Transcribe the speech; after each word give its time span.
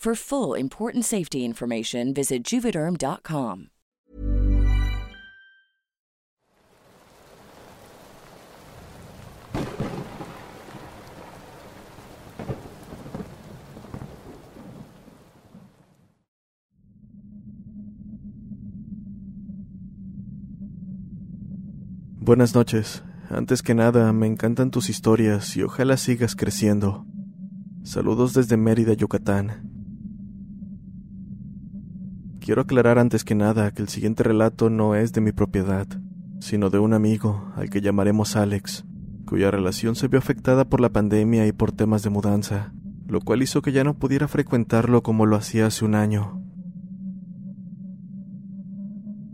For 0.00 0.14
full 0.14 0.54
important 0.54 1.04
safety 1.04 1.44
information, 1.44 2.14
visit 2.14 2.42
juvederm.com. 2.42 3.68
Buenas 22.16 22.54
noches. 22.54 23.02
Antes 23.28 23.62
que 23.62 23.74
nada, 23.74 24.14
me 24.14 24.26
encantan 24.26 24.70
tus 24.70 24.88
historias 24.88 25.54
y 25.58 25.62
ojalá 25.62 25.98
sigas 25.98 26.34
creciendo. 26.34 27.04
Saludos 27.82 28.32
desde 28.32 28.56
Mérida, 28.56 28.94
Yucatán. 28.94 29.69
Quiero 32.40 32.62
aclarar 32.62 32.98
antes 32.98 33.22
que 33.22 33.34
nada 33.34 33.70
que 33.70 33.82
el 33.82 33.88
siguiente 33.88 34.22
relato 34.22 34.70
no 34.70 34.94
es 34.94 35.12
de 35.12 35.20
mi 35.20 35.30
propiedad, 35.30 35.86
sino 36.40 36.70
de 36.70 36.78
un 36.78 36.94
amigo 36.94 37.52
al 37.54 37.68
que 37.68 37.82
llamaremos 37.82 38.34
Alex, 38.34 38.86
cuya 39.26 39.50
relación 39.50 39.94
se 39.94 40.08
vio 40.08 40.18
afectada 40.18 40.64
por 40.64 40.80
la 40.80 40.88
pandemia 40.88 41.46
y 41.46 41.52
por 41.52 41.70
temas 41.70 42.02
de 42.02 42.08
mudanza, 42.08 42.72
lo 43.06 43.20
cual 43.20 43.42
hizo 43.42 43.60
que 43.60 43.72
ya 43.72 43.84
no 43.84 43.98
pudiera 43.98 44.26
frecuentarlo 44.26 45.02
como 45.02 45.26
lo 45.26 45.36
hacía 45.36 45.66
hace 45.66 45.84
un 45.84 45.94
año. 45.94 46.42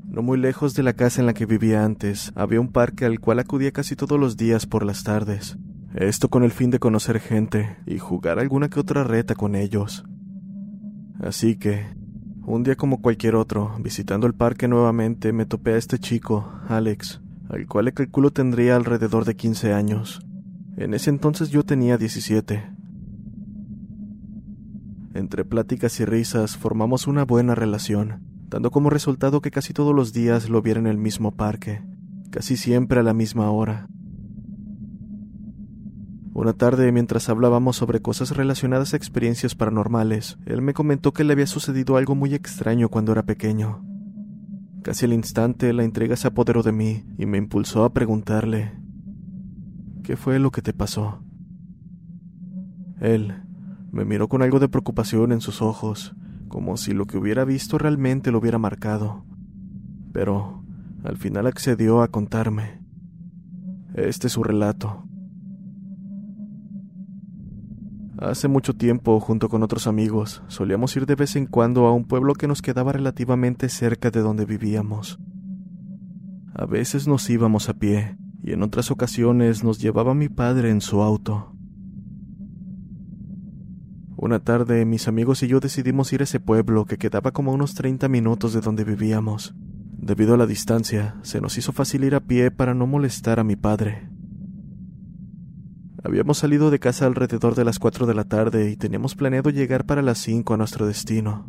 No 0.08 0.22
muy 0.22 0.38
lejos 0.38 0.74
de 0.74 0.82
la 0.82 0.94
casa 0.94 1.20
en 1.20 1.26
la 1.26 1.34
que 1.34 1.46
vivía 1.46 1.84
antes, 1.84 2.32
había 2.34 2.60
un 2.60 2.72
parque 2.72 3.04
al 3.04 3.20
cual 3.20 3.38
acudía 3.38 3.70
casi 3.70 3.94
todos 3.94 4.18
los 4.18 4.36
días 4.36 4.66
por 4.66 4.84
las 4.84 5.04
tardes. 5.04 5.58
Esto 5.94 6.28
con 6.28 6.42
el 6.42 6.50
fin 6.50 6.70
de 6.70 6.80
conocer 6.80 7.20
gente 7.20 7.76
y 7.86 7.98
jugar 7.98 8.40
alguna 8.40 8.68
que 8.68 8.80
otra 8.80 9.04
reta 9.04 9.36
con 9.36 9.54
ellos. 9.54 10.04
Así 11.20 11.56
que, 11.56 11.94
un 12.46 12.62
día 12.62 12.76
como 12.76 13.02
cualquier 13.02 13.34
otro, 13.34 13.74
visitando 13.80 14.26
el 14.26 14.34
parque 14.34 14.68
nuevamente, 14.68 15.32
me 15.32 15.46
topé 15.46 15.72
a 15.72 15.76
este 15.76 15.98
chico, 15.98 16.50
Alex, 16.68 17.20
al 17.48 17.66
cual 17.66 17.86
le 17.86 17.92
calculo 17.92 18.30
tendría 18.30 18.76
alrededor 18.76 19.24
de 19.24 19.36
15 19.36 19.72
años. 19.72 20.20
En 20.76 20.94
ese 20.94 21.10
entonces 21.10 21.50
yo 21.50 21.62
tenía 21.62 21.98
17. 21.98 22.70
Entre 25.14 25.44
pláticas 25.44 25.98
y 26.00 26.04
risas 26.04 26.56
formamos 26.56 27.06
una 27.06 27.24
buena 27.24 27.54
relación 27.54 28.26
dando 28.48 28.70
como 28.70 28.90
resultado 28.90 29.40
que 29.40 29.50
casi 29.50 29.72
todos 29.72 29.94
los 29.94 30.12
días 30.12 30.48
lo 30.48 30.62
viera 30.62 30.80
en 30.80 30.86
el 30.86 30.98
mismo 30.98 31.32
parque, 31.32 31.82
casi 32.30 32.56
siempre 32.56 33.00
a 33.00 33.02
la 33.02 33.14
misma 33.14 33.50
hora. 33.50 33.88
Una 36.38 36.52
tarde, 36.52 36.92
mientras 36.92 37.30
hablábamos 37.30 37.76
sobre 37.76 38.02
cosas 38.02 38.36
relacionadas 38.36 38.92
a 38.92 38.98
experiencias 38.98 39.54
paranormales, 39.54 40.36
él 40.44 40.60
me 40.60 40.74
comentó 40.74 41.14
que 41.14 41.24
le 41.24 41.32
había 41.32 41.46
sucedido 41.46 41.96
algo 41.96 42.14
muy 42.14 42.34
extraño 42.34 42.90
cuando 42.90 43.12
era 43.12 43.22
pequeño. 43.22 43.82
Casi 44.82 45.06
al 45.06 45.14
instante 45.14 45.72
la 45.72 45.82
intriga 45.82 46.14
se 46.14 46.28
apoderó 46.28 46.62
de 46.62 46.72
mí 46.72 47.06
y 47.16 47.24
me 47.24 47.38
impulsó 47.38 47.84
a 47.84 47.94
preguntarle, 47.94 48.74
¿qué 50.02 50.18
fue 50.18 50.38
lo 50.38 50.50
que 50.50 50.60
te 50.60 50.74
pasó? 50.74 51.22
Él 53.00 53.42
me 53.90 54.04
miró 54.04 54.28
con 54.28 54.42
algo 54.42 54.60
de 54.60 54.68
preocupación 54.68 55.32
en 55.32 55.40
sus 55.40 55.62
ojos 55.62 56.14
como 56.48 56.76
si 56.76 56.92
lo 56.92 57.06
que 57.06 57.16
hubiera 57.16 57.46
visto 57.46 57.78
realmente 57.78 58.30
lo 58.30 58.40
hubiera 58.40 58.58
marcado. 58.58 59.24
Pero 60.12 60.62
al 61.02 61.16
final 61.16 61.46
accedió 61.46 62.02
a 62.02 62.08
contarme. 62.08 62.82
Este 63.94 64.26
es 64.26 64.34
su 64.34 64.42
relato. 64.42 65.05
Hace 68.18 68.48
mucho 68.48 68.72
tiempo, 68.72 69.20
junto 69.20 69.50
con 69.50 69.62
otros 69.62 69.86
amigos, 69.86 70.42
solíamos 70.48 70.96
ir 70.96 71.04
de 71.04 71.16
vez 71.16 71.36
en 71.36 71.44
cuando 71.44 71.86
a 71.86 71.92
un 71.92 72.04
pueblo 72.04 72.32
que 72.32 72.48
nos 72.48 72.62
quedaba 72.62 72.92
relativamente 72.92 73.68
cerca 73.68 74.10
de 74.10 74.20
donde 74.20 74.46
vivíamos. 74.46 75.18
A 76.54 76.64
veces 76.64 77.06
nos 77.06 77.28
íbamos 77.28 77.68
a 77.68 77.74
pie, 77.74 78.16
y 78.42 78.52
en 78.52 78.62
otras 78.62 78.90
ocasiones 78.90 79.62
nos 79.64 79.80
llevaba 79.80 80.14
mi 80.14 80.30
padre 80.30 80.70
en 80.70 80.80
su 80.80 81.02
auto. 81.02 81.52
Una 84.16 84.38
tarde 84.38 84.86
mis 84.86 85.08
amigos 85.08 85.42
y 85.42 85.48
yo 85.48 85.60
decidimos 85.60 86.10
ir 86.14 86.22
a 86.22 86.24
ese 86.24 86.40
pueblo 86.40 86.86
que 86.86 86.96
quedaba 86.96 87.32
como 87.32 87.52
unos 87.52 87.74
30 87.74 88.08
minutos 88.08 88.54
de 88.54 88.62
donde 88.62 88.84
vivíamos. 88.84 89.54
Debido 89.98 90.32
a 90.32 90.36
la 90.38 90.46
distancia, 90.46 91.16
se 91.20 91.42
nos 91.42 91.58
hizo 91.58 91.72
fácil 91.72 92.04
ir 92.04 92.14
a 92.14 92.20
pie 92.20 92.50
para 92.50 92.72
no 92.72 92.86
molestar 92.86 93.40
a 93.40 93.44
mi 93.44 93.56
padre. 93.56 94.08
Habíamos 96.06 96.38
salido 96.38 96.70
de 96.70 96.78
casa 96.78 97.04
alrededor 97.04 97.56
de 97.56 97.64
las 97.64 97.80
4 97.80 98.06
de 98.06 98.14
la 98.14 98.22
tarde 98.22 98.70
y 98.70 98.76
teníamos 98.76 99.16
planeado 99.16 99.50
llegar 99.50 99.86
para 99.86 100.02
las 100.02 100.18
5 100.18 100.54
a 100.54 100.56
nuestro 100.56 100.86
destino. 100.86 101.48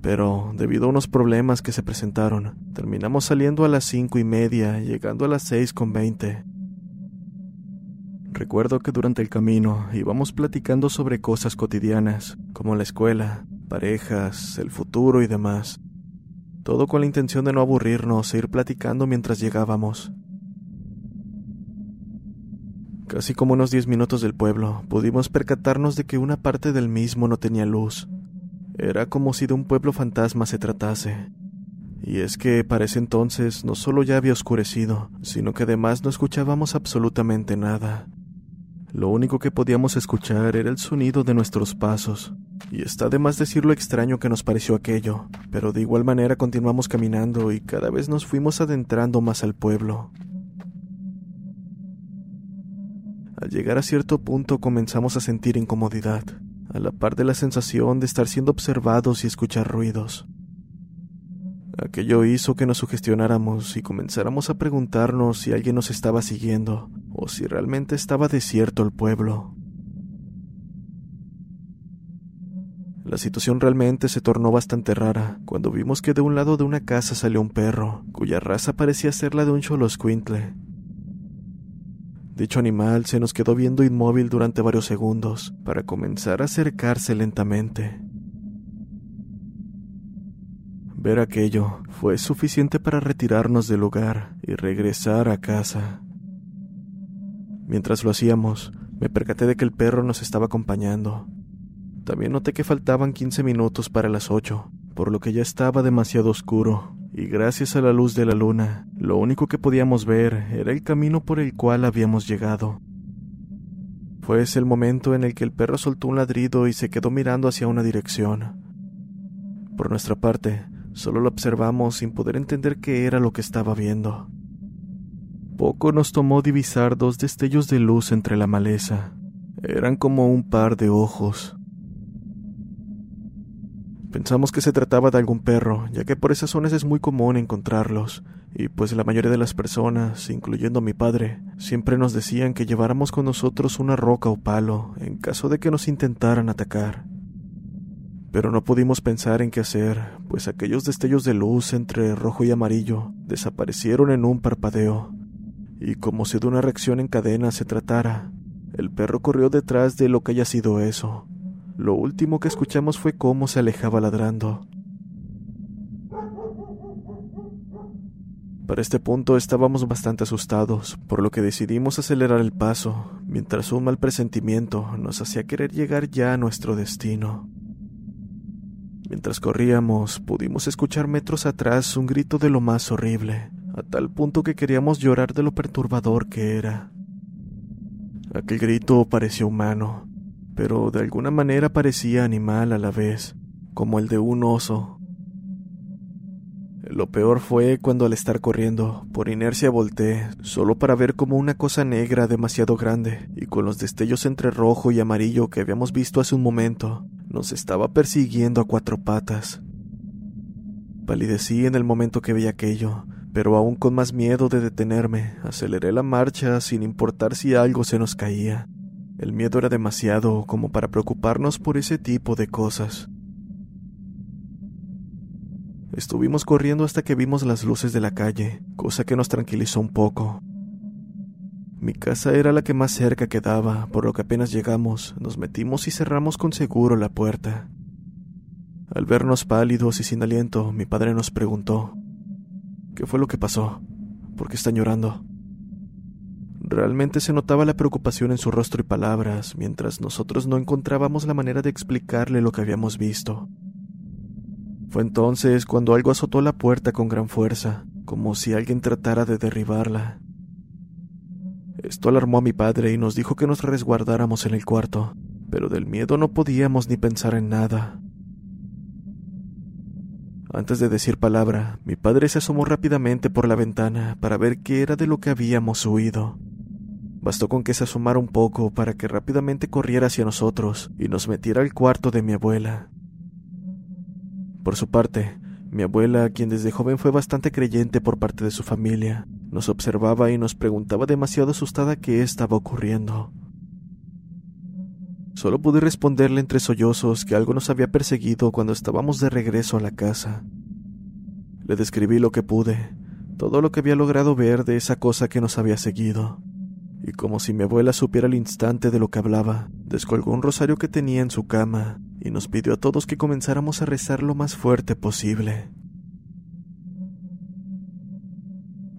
Pero, 0.00 0.52
debido 0.56 0.86
a 0.86 0.88
unos 0.88 1.06
problemas 1.06 1.60
que 1.60 1.70
se 1.70 1.82
presentaron, 1.82 2.56
terminamos 2.72 3.26
saliendo 3.26 3.62
a 3.62 3.68
las 3.68 3.84
cinco 3.84 4.18
y 4.18 4.24
media, 4.24 4.80
llegando 4.80 5.26
a 5.26 5.28
las 5.28 5.42
seis 5.42 5.74
con 5.74 5.92
veinte. 5.92 6.44
Recuerdo 8.32 8.80
que 8.80 8.90
durante 8.90 9.20
el 9.20 9.28
camino 9.28 9.86
íbamos 9.92 10.32
platicando 10.32 10.88
sobre 10.88 11.20
cosas 11.20 11.54
cotidianas, 11.54 12.38
como 12.54 12.76
la 12.76 12.84
escuela, 12.84 13.44
parejas, 13.68 14.56
el 14.56 14.70
futuro 14.70 15.22
y 15.22 15.26
demás. 15.26 15.78
Todo 16.62 16.86
con 16.86 17.02
la 17.02 17.06
intención 17.06 17.44
de 17.44 17.52
no 17.52 17.60
aburrirnos 17.60 18.32
e 18.32 18.38
ir 18.38 18.48
platicando 18.48 19.06
mientras 19.06 19.40
llegábamos. 19.40 20.10
Casi 23.06 23.34
como 23.34 23.52
unos 23.52 23.70
diez 23.70 23.86
minutos 23.86 24.22
del 24.22 24.34
pueblo, 24.34 24.82
pudimos 24.88 25.28
percatarnos 25.28 25.94
de 25.94 26.04
que 26.04 26.18
una 26.18 26.38
parte 26.38 26.72
del 26.72 26.88
mismo 26.88 27.28
no 27.28 27.36
tenía 27.36 27.66
luz. 27.66 28.08
Era 28.78 29.06
como 29.06 29.32
si 29.34 29.46
de 29.46 29.54
un 29.54 29.64
pueblo 29.64 29.92
fantasma 29.92 30.46
se 30.46 30.58
tratase. 30.58 31.30
Y 32.02 32.20
es 32.20 32.36
que 32.38 32.64
para 32.64 32.84
ese 32.86 32.98
entonces 32.98 33.64
no 33.64 33.74
solo 33.74 34.02
ya 34.02 34.16
había 34.16 34.32
oscurecido, 34.32 35.10
sino 35.22 35.52
que 35.52 35.62
además 35.62 36.02
no 36.02 36.10
escuchábamos 36.10 36.74
absolutamente 36.74 37.56
nada. 37.56 38.06
Lo 38.92 39.08
único 39.08 39.38
que 39.38 39.50
podíamos 39.50 39.96
escuchar 39.96 40.56
era 40.56 40.70
el 40.70 40.78
sonido 40.78 41.24
de 41.24 41.34
nuestros 41.34 41.74
pasos, 41.74 42.32
y 42.70 42.82
está 42.82 43.08
de 43.08 43.18
más 43.18 43.36
decir 43.38 43.64
lo 43.64 43.72
extraño 43.72 44.18
que 44.18 44.28
nos 44.28 44.42
pareció 44.42 44.76
aquello, 44.76 45.28
pero 45.50 45.72
de 45.72 45.80
igual 45.80 46.04
manera 46.04 46.36
continuamos 46.36 46.88
caminando 46.88 47.52
y 47.52 47.60
cada 47.60 47.90
vez 47.90 48.08
nos 48.08 48.24
fuimos 48.24 48.60
adentrando 48.60 49.20
más 49.20 49.42
al 49.42 49.54
pueblo. 49.54 50.12
Al 53.44 53.50
llegar 53.50 53.76
a 53.76 53.82
cierto 53.82 54.22
punto 54.22 54.58
comenzamos 54.58 55.18
a 55.18 55.20
sentir 55.20 55.58
incomodidad, 55.58 56.24
a 56.72 56.78
la 56.78 56.92
par 56.92 57.14
de 57.14 57.24
la 57.24 57.34
sensación 57.34 58.00
de 58.00 58.06
estar 58.06 58.26
siendo 58.26 58.50
observados 58.50 59.22
y 59.22 59.26
escuchar 59.26 59.68
ruidos. 59.68 60.26
Aquello 61.76 62.24
hizo 62.24 62.54
que 62.54 62.64
nos 62.64 62.78
sugestionáramos 62.78 63.76
y 63.76 63.82
comenzáramos 63.82 64.48
a 64.48 64.54
preguntarnos 64.54 65.40
si 65.40 65.52
alguien 65.52 65.74
nos 65.74 65.90
estaba 65.90 66.22
siguiendo 66.22 66.88
o 67.12 67.28
si 67.28 67.44
realmente 67.44 67.94
estaba 67.94 68.28
desierto 68.28 68.82
el 68.82 68.92
pueblo. 68.92 69.54
La 73.04 73.18
situación 73.18 73.60
realmente 73.60 74.08
se 74.08 74.22
tornó 74.22 74.52
bastante 74.52 74.94
rara 74.94 75.38
cuando 75.44 75.70
vimos 75.70 76.00
que 76.00 76.14
de 76.14 76.22
un 76.22 76.34
lado 76.34 76.56
de 76.56 76.64
una 76.64 76.80
casa 76.80 77.14
salió 77.14 77.42
un 77.42 77.50
perro, 77.50 78.06
cuya 78.10 78.40
raza 78.40 78.72
parecía 78.72 79.12
ser 79.12 79.34
la 79.34 79.44
de 79.44 79.50
un 79.50 79.60
choloscuintle. 79.60 80.54
Dicho 82.34 82.58
animal 82.58 83.06
se 83.06 83.20
nos 83.20 83.32
quedó 83.32 83.54
viendo 83.54 83.84
inmóvil 83.84 84.28
durante 84.28 84.60
varios 84.60 84.86
segundos, 84.86 85.54
para 85.64 85.84
comenzar 85.84 86.42
a 86.42 86.46
acercarse 86.46 87.14
lentamente. 87.14 88.00
Ver 90.96 91.20
aquello 91.20 91.82
fue 91.90 92.18
suficiente 92.18 92.80
para 92.80 92.98
retirarnos 92.98 93.68
del 93.68 93.80
lugar 93.80 94.34
y 94.42 94.54
regresar 94.54 95.28
a 95.28 95.38
casa. 95.38 96.00
Mientras 97.66 98.02
lo 98.02 98.10
hacíamos, 98.10 98.72
me 98.98 99.08
percaté 99.08 99.46
de 99.46 99.54
que 99.54 99.64
el 99.64 99.72
perro 99.72 100.02
nos 100.02 100.20
estaba 100.20 100.46
acompañando. 100.46 101.28
También 102.04 102.32
noté 102.32 102.52
que 102.52 102.64
faltaban 102.64 103.12
15 103.12 103.44
minutos 103.44 103.90
para 103.90 104.08
las 104.08 104.30
8, 104.30 104.72
por 104.94 105.12
lo 105.12 105.20
que 105.20 105.32
ya 105.32 105.42
estaba 105.42 105.82
demasiado 105.82 106.30
oscuro, 106.30 106.96
y 107.16 107.26
gracias 107.26 107.76
a 107.76 107.80
la 107.80 107.92
luz 107.92 108.16
de 108.16 108.26
la 108.26 108.34
luna, 108.34 108.88
lo 108.98 109.16
único 109.18 109.46
que 109.46 109.56
podíamos 109.56 110.04
ver 110.04 110.48
era 110.50 110.72
el 110.72 110.82
camino 110.82 111.24
por 111.24 111.38
el 111.38 111.54
cual 111.54 111.84
habíamos 111.84 112.26
llegado. 112.26 112.80
Fue 114.22 114.42
ese 114.42 114.58
el 114.58 114.64
momento 114.64 115.14
en 115.14 115.22
el 115.22 115.32
que 115.32 115.44
el 115.44 115.52
perro 115.52 115.78
soltó 115.78 116.08
un 116.08 116.16
ladrido 116.16 116.66
y 116.66 116.72
se 116.72 116.90
quedó 116.90 117.12
mirando 117.12 117.46
hacia 117.46 117.68
una 117.68 117.84
dirección. 117.84 118.60
Por 119.76 119.90
nuestra 119.90 120.16
parte, 120.16 120.66
solo 120.92 121.20
lo 121.20 121.28
observamos 121.28 121.98
sin 121.98 122.10
poder 122.10 122.36
entender 122.36 122.78
qué 122.80 123.04
era 123.04 123.20
lo 123.20 123.32
que 123.32 123.42
estaba 123.42 123.74
viendo. 123.74 124.28
Poco 125.56 125.92
nos 125.92 126.10
tomó 126.10 126.42
divisar 126.42 126.96
dos 126.96 127.18
destellos 127.18 127.68
de 127.68 127.78
luz 127.78 128.10
entre 128.10 128.36
la 128.36 128.48
maleza. 128.48 129.12
Eran 129.62 129.94
como 129.94 130.26
un 130.26 130.48
par 130.48 130.76
de 130.76 130.88
ojos. 130.88 131.56
Pensamos 134.14 134.52
que 134.52 134.60
se 134.60 134.72
trataba 134.72 135.10
de 135.10 135.18
algún 135.18 135.40
perro, 135.40 135.88
ya 135.90 136.04
que 136.04 136.14
por 136.14 136.30
esas 136.30 136.50
zonas 136.50 136.72
es 136.72 136.84
muy 136.84 137.00
común 137.00 137.36
encontrarlos, 137.36 138.22
y 138.54 138.68
pues 138.68 138.92
la 138.92 139.02
mayoría 139.02 139.32
de 139.32 139.38
las 139.38 139.54
personas, 139.54 140.30
incluyendo 140.30 140.78
a 140.78 140.82
mi 140.82 140.92
padre, 140.92 141.42
siempre 141.58 141.98
nos 141.98 142.12
decían 142.12 142.54
que 142.54 142.64
lleváramos 142.64 143.10
con 143.10 143.24
nosotros 143.24 143.80
una 143.80 143.96
roca 143.96 144.28
o 144.28 144.36
palo 144.36 144.94
en 144.98 145.16
caso 145.16 145.48
de 145.48 145.58
que 145.58 145.72
nos 145.72 145.88
intentaran 145.88 146.48
atacar. 146.48 147.06
Pero 148.30 148.52
no 148.52 148.62
pudimos 148.62 149.00
pensar 149.00 149.42
en 149.42 149.50
qué 149.50 149.58
hacer, 149.58 150.00
pues 150.28 150.46
aquellos 150.46 150.84
destellos 150.84 151.24
de 151.24 151.34
luz 151.34 151.72
entre 151.72 152.14
rojo 152.14 152.44
y 152.44 152.52
amarillo 152.52 153.12
desaparecieron 153.26 154.12
en 154.12 154.24
un 154.24 154.40
parpadeo, 154.40 155.12
y 155.80 155.96
como 155.96 156.24
si 156.24 156.38
de 156.38 156.46
una 156.46 156.60
reacción 156.60 157.00
en 157.00 157.08
cadena 157.08 157.50
se 157.50 157.64
tratara, 157.64 158.30
el 158.74 158.92
perro 158.92 159.22
corrió 159.22 159.50
detrás 159.50 159.96
de 159.96 160.08
lo 160.08 160.20
que 160.20 160.30
haya 160.30 160.44
sido 160.44 160.78
eso, 160.78 161.26
lo 161.76 161.94
último 161.94 162.40
que 162.40 162.48
escuchamos 162.48 162.98
fue 162.98 163.14
cómo 163.14 163.48
se 163.48 163.60
alejaba 163.60 164.00
ladrando. 164.00 164.66
Para 168.66 168.80
este 168.80 168.98
punto 168.98 169.36
estábamos 169.36 169.86
bastante 169.86 170.24
asustados, 170.24 170.98
por 171.06 171.22
lo 171.22 171.30
que 171.30 171.42
decidimos 171.42 171.98
acelerar 171.98 172.40
el 172.40 172.50
paso, 172.52 173.12
mientras 173.26 173.72
un 173.72 173.84
mal 173.84 173.98
presentimiento 173.98 174.96
nos 174.96 175.20
hacía 175.20 175.44
querer 175.44 175.70
llegar 175.70 176.08
ya 176.08 176.32
a 176.32 176.38
nuestro 176.38 176.74
destino. 176.74 177.48
Mientras 179.10 179.38
corríamos, 179.38 180.18
pudimos 180.18 180.66
escuchar 180.66 181.08
metros 181.08 181.44
atrás 181.44 181.96
un 181.98 182.06
grito 182.06 182.38
de 182.38 182.48
lo 182.48 182.62
más 182.62 182.90
horrible, 182.90 183.50
a 183.76 183.82
tal 183.82 184.10
punto 184.10 184.42
que 184.42 184.54
queríamos 184.54 184.98
llorar 184.98 185.34
de 185.34 185.42
lo 185.42 185.52
perturbador 185.52 186.28
que 186.28 186.56
era. 186.56 186.90
Aquel 188.32 188.58
grito 188.58 189.06
parecía 189.08 189.44
humano, 189.44 190.08
pero 190.54 190.90
de 190.90 191.00
alguna 191.00 191.30
manera 191.30 191.72
parecía 191.72 192.24
animal 192.24 192.72
a 192.72 192.78
la 192.78 192.90
vez, 192.90 193.36
como 193.74 193.98
el 193.98 194.08
de 194.08 194.18
un 194.18 194.44
oso. 194.44 194.98
Lo 196.82 197.10
peor 197.10 197.40
fue 197.40 197.78
cuando 197.78 198.06
al 198.06 198.12
estar 198.12 198.40
corriendo, 198.40 199.06
por 199.12 199.28
inercia 199.28 199.70
volteé, 199.70 200.28
solo 200.42 200.78
para 200.78 200.94
ver 200.94 201.14
como 201.14 201.36
una 201.36 201.54
cosa 201.54 201.84
negra 201.84 202.26
demasiado 202.26 202.76
grande, 202.76 203.28
y 203.34 203.46
con 203.46 203.64
los 203.64 203.78
destellos 203.78 204.26
entre 204.26 204.50
rojo 204.50 204.92
y 204.92 205.00
amarillo 205.00 205.48
que 205.48 205.60
habíamos 205.60 205.92
visto 205.92 206.20
hace 206.20 206.34
un 206.34 206.42
momento, 206.42 207.06
nos 207.28 207.52
estaba 207.52 207.92
persiguiendo 207.92 208.60
a 208.60 208.64
cuatro 208.64 208.98
patas. 209.02 209.62
Palidecí 211.06 211.66
en 211.66 211.74
el 211.74 211.84
momento 211.84 212.22
que 212.22 212.32
vi 212.32 212.46
aquello, 212.46 213.06
pero 213.32 213.56
aún 213.56 213.74
con 213.74 213.94
más 213.94 214.12
miedo 214.12 214.48
de 214.48 214.60
detenerme, 214.60 215.34
aceleré 215.42 215.90
la 215.90 216.02
marcha 216.02 216.60
sin 216.60 216.82
importar 216.82 217.34
si 217.34 217.54
algo 217.54 217.82
se 217.82 217.98
nos 217.98 218.14
caía. 218.14 218.68
El 219.18 219.32
miedo 219.32 219.58
era 219.58 219.68
demasiado 219.68 220.44
como 220.46 220.70
para 220.70 220.88
preocuparnos 220.88 221.58
por 221.58 221.76
ese 221.76 221.98
tipo 221.98 222.34
de 222.34 222.48
cosas. 222.48 223.08
Estuvimos 225.92 226.44
corriendo 226.44 226.82
hasta 226.82 227.02
que 227.02 227.14
vimos 227.14 227.44
las 227.44 227.62
luces 227.62 227.92
de 227.92 228.00
la 228.00 228.10
calle, 228.10 228.60
cosa 228.74 229.04
que 229.04 229.14
nos 229.14 229.28
tranquilizó 229.28 229.78
un 229.80 229.90
poco. 229.90 230.42
Mi 231.78 231.92
casa 231.92 232.34
era 232.34 232.52
la 232.52 232.62
que 232.62 232.74
más 232.74 232.90
cerca 232.90 233.28
quedaba, 233.28 233.86
por 233.86 234.04
lo 234.04 234.12
que 234.12 234.22
apenas 234.22 234.50
llegamos, 234.50 235.14
nos 235.20 235.38
metimos 235.38 235.86
y 235.86 235.92
cerramos 235.92 236.36
con 236.36 236.52
seguro 236.52 236.96
la 236.96 237.10
puerta. 237.10 237.68
Al 238.92 239.04
vernos 239.04 239.44
pálidos 239.44 240.00
y 240.00 240.02
sin 240.02 240.22
aliento, 240.22 240.72
mi 240.72 240.86
padre 240.86 241.14
nos 241.14 241.30
preguntó, 241.30 241.94
¿Qué 242.96 243.06
fue 243.06 243.20
lo 243.20 243.28
que 243.28 243.38
pasó? 243.38 243.80
¿Por 244.36 244.48
qué 244.48 244.56
están 244.56 244.74
llorando? 244.74 245.24
Realmente 246.66 247.20
se 247.20 247.34
notaba 247.34 247.66
la 247.66 247.76
preocupación 247.76 248.30
en 248.30 248.38
su 248.38 248.50
rostro 248.50 248.80
y 248.80 248.84
palabras, 248.84 249.54
mientras 249.54 250.00
nosotros 250.00 250.46
no 250.46 250.56
encontrábamos 250.56 251.26
la 251.26 251.34
manera 251.34 251.60
de 251.60 251.68
explicarle 251.68 252.40
lo 252.40 252.52
que 252.52 252.62
habíamos 252.62 252.96
visto. 252.96 253.50
Fue 254.88 255.02
entonces 255.02 255.66
cuando 255.66 255.94
algo 255.94 256.10
azotó 256.10 256.40
la 256.40 256.54
puerta 256.54 256.92
con 256.92 257.08
gran 257.08 257.28
fuerza, 257.28 257.84
como 258.06 258.34
si 258.34 258.54
alguien 258.54 258.80
tratara 258.80 259.26
de 259.26 259.36
derribarla. 259.36 260.20
Esto 261.82 262.08
alarmó 262.08 262.38
a 262.38 262.42
mi 262.42 262.54
padre 262.54 262.92
y 262.92 262.96
nos 262.96 263.14
dijo 263.14 263.36
que 263.36 263.46
nos 263.46 263.62
resguardáramos 263.62 264.46
en 264.46 264.54
el 264.54 264.64
cuarto, 264.64 265.14
pero 265.50 265.68
del 265.68 265.84
miedo 265.84 266.16
no 266.16 266.32
podíamos 266.32 266.88
ni 266.88 266.96
pensar 266.96 267.34
en 267.34 267.50
nada. 267.50 268.00
Antes 270.50 270.78
de 270.78 270.88
decir 270.88 271.18
palabra, 271.18 271.78
mi 271.84 271.96
padre 271.96 272.30
se 272.30 272.38
asomó 272.38 272.64
rápidamente 272.64 273.28
por 273.28 273.46
la 273.46 273.54
ventana 273.54 274.16
para 274.18 274.38
ver 274.38 274.60
qué 274.60 274.80
era 274.80 274.96
de 274.96 275.06
lo 275.06 275.18
que 275.18 275.28
habíamos 275.28 275.84
huido. 275.84 276.38
Bastó 277.24 277.48
con 277.48 277.64
que 277.64 277.72
se 277.72 277.84
asomara 277.84 278.18
un 278.18 278.28
poco 278.28 278.70
para 278.70 278.92
que 278.92 279.08
rápidamente 279.08 279.70
corriera 279.70 280.08
hacia 280.08 280.26
nosotros 280.26 280.90
y 280.98 281.08
nos 281.08 281.26
metiera 281.26 281.62
al 281.62 281.72
cuarto 281.72 282.10
de 282.10 282.20
mi 282.20 282.34
abuela. 282.34 282.90
Por 284.62 284.76
su 284.76 284.90
parte, 284.90 285.38
mi 285.70 285.84
abuela, 285.84 286.28
quien 286.28 286.50
desde 286.50 286.70
joven 286.70 286.98
fue 286.98 287.10
bastante 287.10 287.50
creyente 287.50 288.02
por 288.02 288.18
parte 288.18 288.44
de 288.44 288.50
su 288.50 288.62
familia, 288.62 289.26
nos 289.50 289.70
observaba 289.70 290.30
y 290.32 290.36
nos 290.36 290.54
preguntaba 290.54 291.06
demasiado 291.06 291.52
asustada 291.52 291.96
qué 291.96 292.20
estaba 292.20 292.58
ocurriendo. 292.58 293.32
Solo 295.34 295.62
pude 295.62 295.80
responderle 295.80 296.40
entre 296.40 296.60
sollozos 296.60 297.24
que 297.24 297.34
algo 297.34 297.54
nos 297.54 297.70
había 297.70 297.90
perseguido 297.90 298.52
cuando 298.52 298.74
estábamos 298.74 299.18
de 299.18 299.30
regreso 299.30 299.78
a 299.78 299.80
la 299.80 299.92
casa. 299.92 300.44
Le 301.66 301.74
describí 301.74 302.18
lo 302.18 302.32
que 302.32 302.42
pude, 302.42 302.94
todo 303.38 303.62
lo 303.62 303.72
que 303.72 303.80
había 303.80 303.96
logrado 303.96 304.34
ver 304.34 304.66
de 304.66 304.76
esa 304.76 304.96
cosa 304.96 305.28
que 305.28 305.40
nos 305.40 305.56
había 305.56 305.78
seguido 305.78 306.42
y 307.06 307.12
como 307.12 307.38
si 307.38 307.52
mi 307.52 307.64
abuela 307.64 307.92
supiera 307.92 308.26
al 308.26 308.34
instante 308.34 308.90
de 308.90 308.98
lo 308.98 309.08
que 309.08 309.18
hablaba, 309.18 309.68
descolgó 309.72 310.32
un 310.32 310.40
rosario 310.40 310.76
que 310.76 310.88
tenía 310.88 311.20
en 311.20 311.30
su 311.30 311.46
cama 311.46 312.00
y 312.18 312.30
nos 312.30 312.48
pidió 312.48 312.72
a 312.72 312.76
todos 312.78 313.06
que 313.06 313.18
comenzáramos 313.18 313.82
a 313.82 313.84
rezar 313.84 314.22
lo 314.22 314.34
más 314.34 314.56
fuerte 314.56 314.96
posible. 314.96 315.68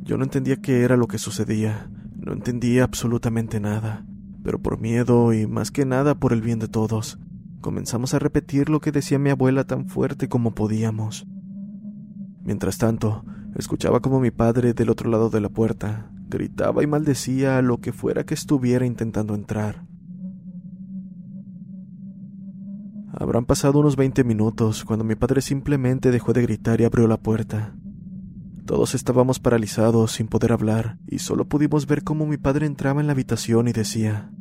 Yo 0.03 0.17
no 0.17 0.23
entendía 0.23 0.57
qué 0.57 0.83
era 0.83 0.97
lo 0.97 1.07
que 1.07 1.17
sucedía, 1.17 1.89
no 2.15 2.33
entendía 2.33 2.83
absolutamente 2.83 3.59
nada, 3.59 4.05
pero 4.43 4.61
por 4.61 4.79
miedo 4.79 5.33
y 5.33 5.47
más 5.47 5.71
que 5.71 5.85
nada 5.85 6.13
por 6.13 6.31
el 6.31 6.41
bien 6.41 6.59
de 6.59 6.67
todos, 6.67 7.17
comenzamos 7.59 8.13
a 8.13 8.19
repetir 8.19 8.69
lo 8.69 8.81
que 8.81 8.91
decía 8.91 9.17
mi 9.17 9.31
abuela 9.31 9.63
tan 9.63 9.87
fuerte 9.87 10.29
como 10.29 10.53
podíamos. 10.53 11.25
Mientras 12.43 12.77
tanto, 12.77 13.25
escuchaba 13.55 13.99
como 13.99 14.19
mi 14.19 14.29
padre 14.29 14.75
del 14.75 14.91
otro 14.91 15.09
lado 15.09 15.31
de 15.31 15.41
la 15.41 15.49
puerta 15.49 16.11
gritaba 16.27 16.83
y 16.83 16.87
maldecía 16.87 17.57
a 17.57 17.61
lo 17.61 17.79
que 17.79 17.93
fuera 17.93 18.25
que 18.25 18.33
estuviera 18.33 18.85
intentando 18.85 19.35
entrar. 19.35 19.85
Habrán 23.17 23.45
pasado 23.45 23.79
unos 23.79 23.95
veinte 23.95 24.23
minutos 24.23 24.83
cuando 24.83 25.05
mi 25.05 25.15
padre 25.15 25.41
simplemente 25.41 26.11
dejó 26.11 26.33
de 26.33 26.41
gritar 26.41 26.81
y 26.81 26.83
abrió 26.83 27.07
la 27.07 27.17
puerta. 27.17 27.73
Todos 28.65 28.95
estábamos 28.95 29.39
paralizados 29.39 30.11
sin 30.11 30.27
poder 30.27 30.51
hablar 30.51 30.97
y 31.07 31.19
solo 31.19 31.45
pudimos 31.45 31.87
ver 31.87 32.03
cómo 32.03 32.25
mi 32.25 32.37
padre 32.37 32.65
entraba 32.65 32.99
en 32.99 33.07
la 33.07 33.13
habitación 33.13 33.67
y 33.67 33.73
decía, 33.73 34.31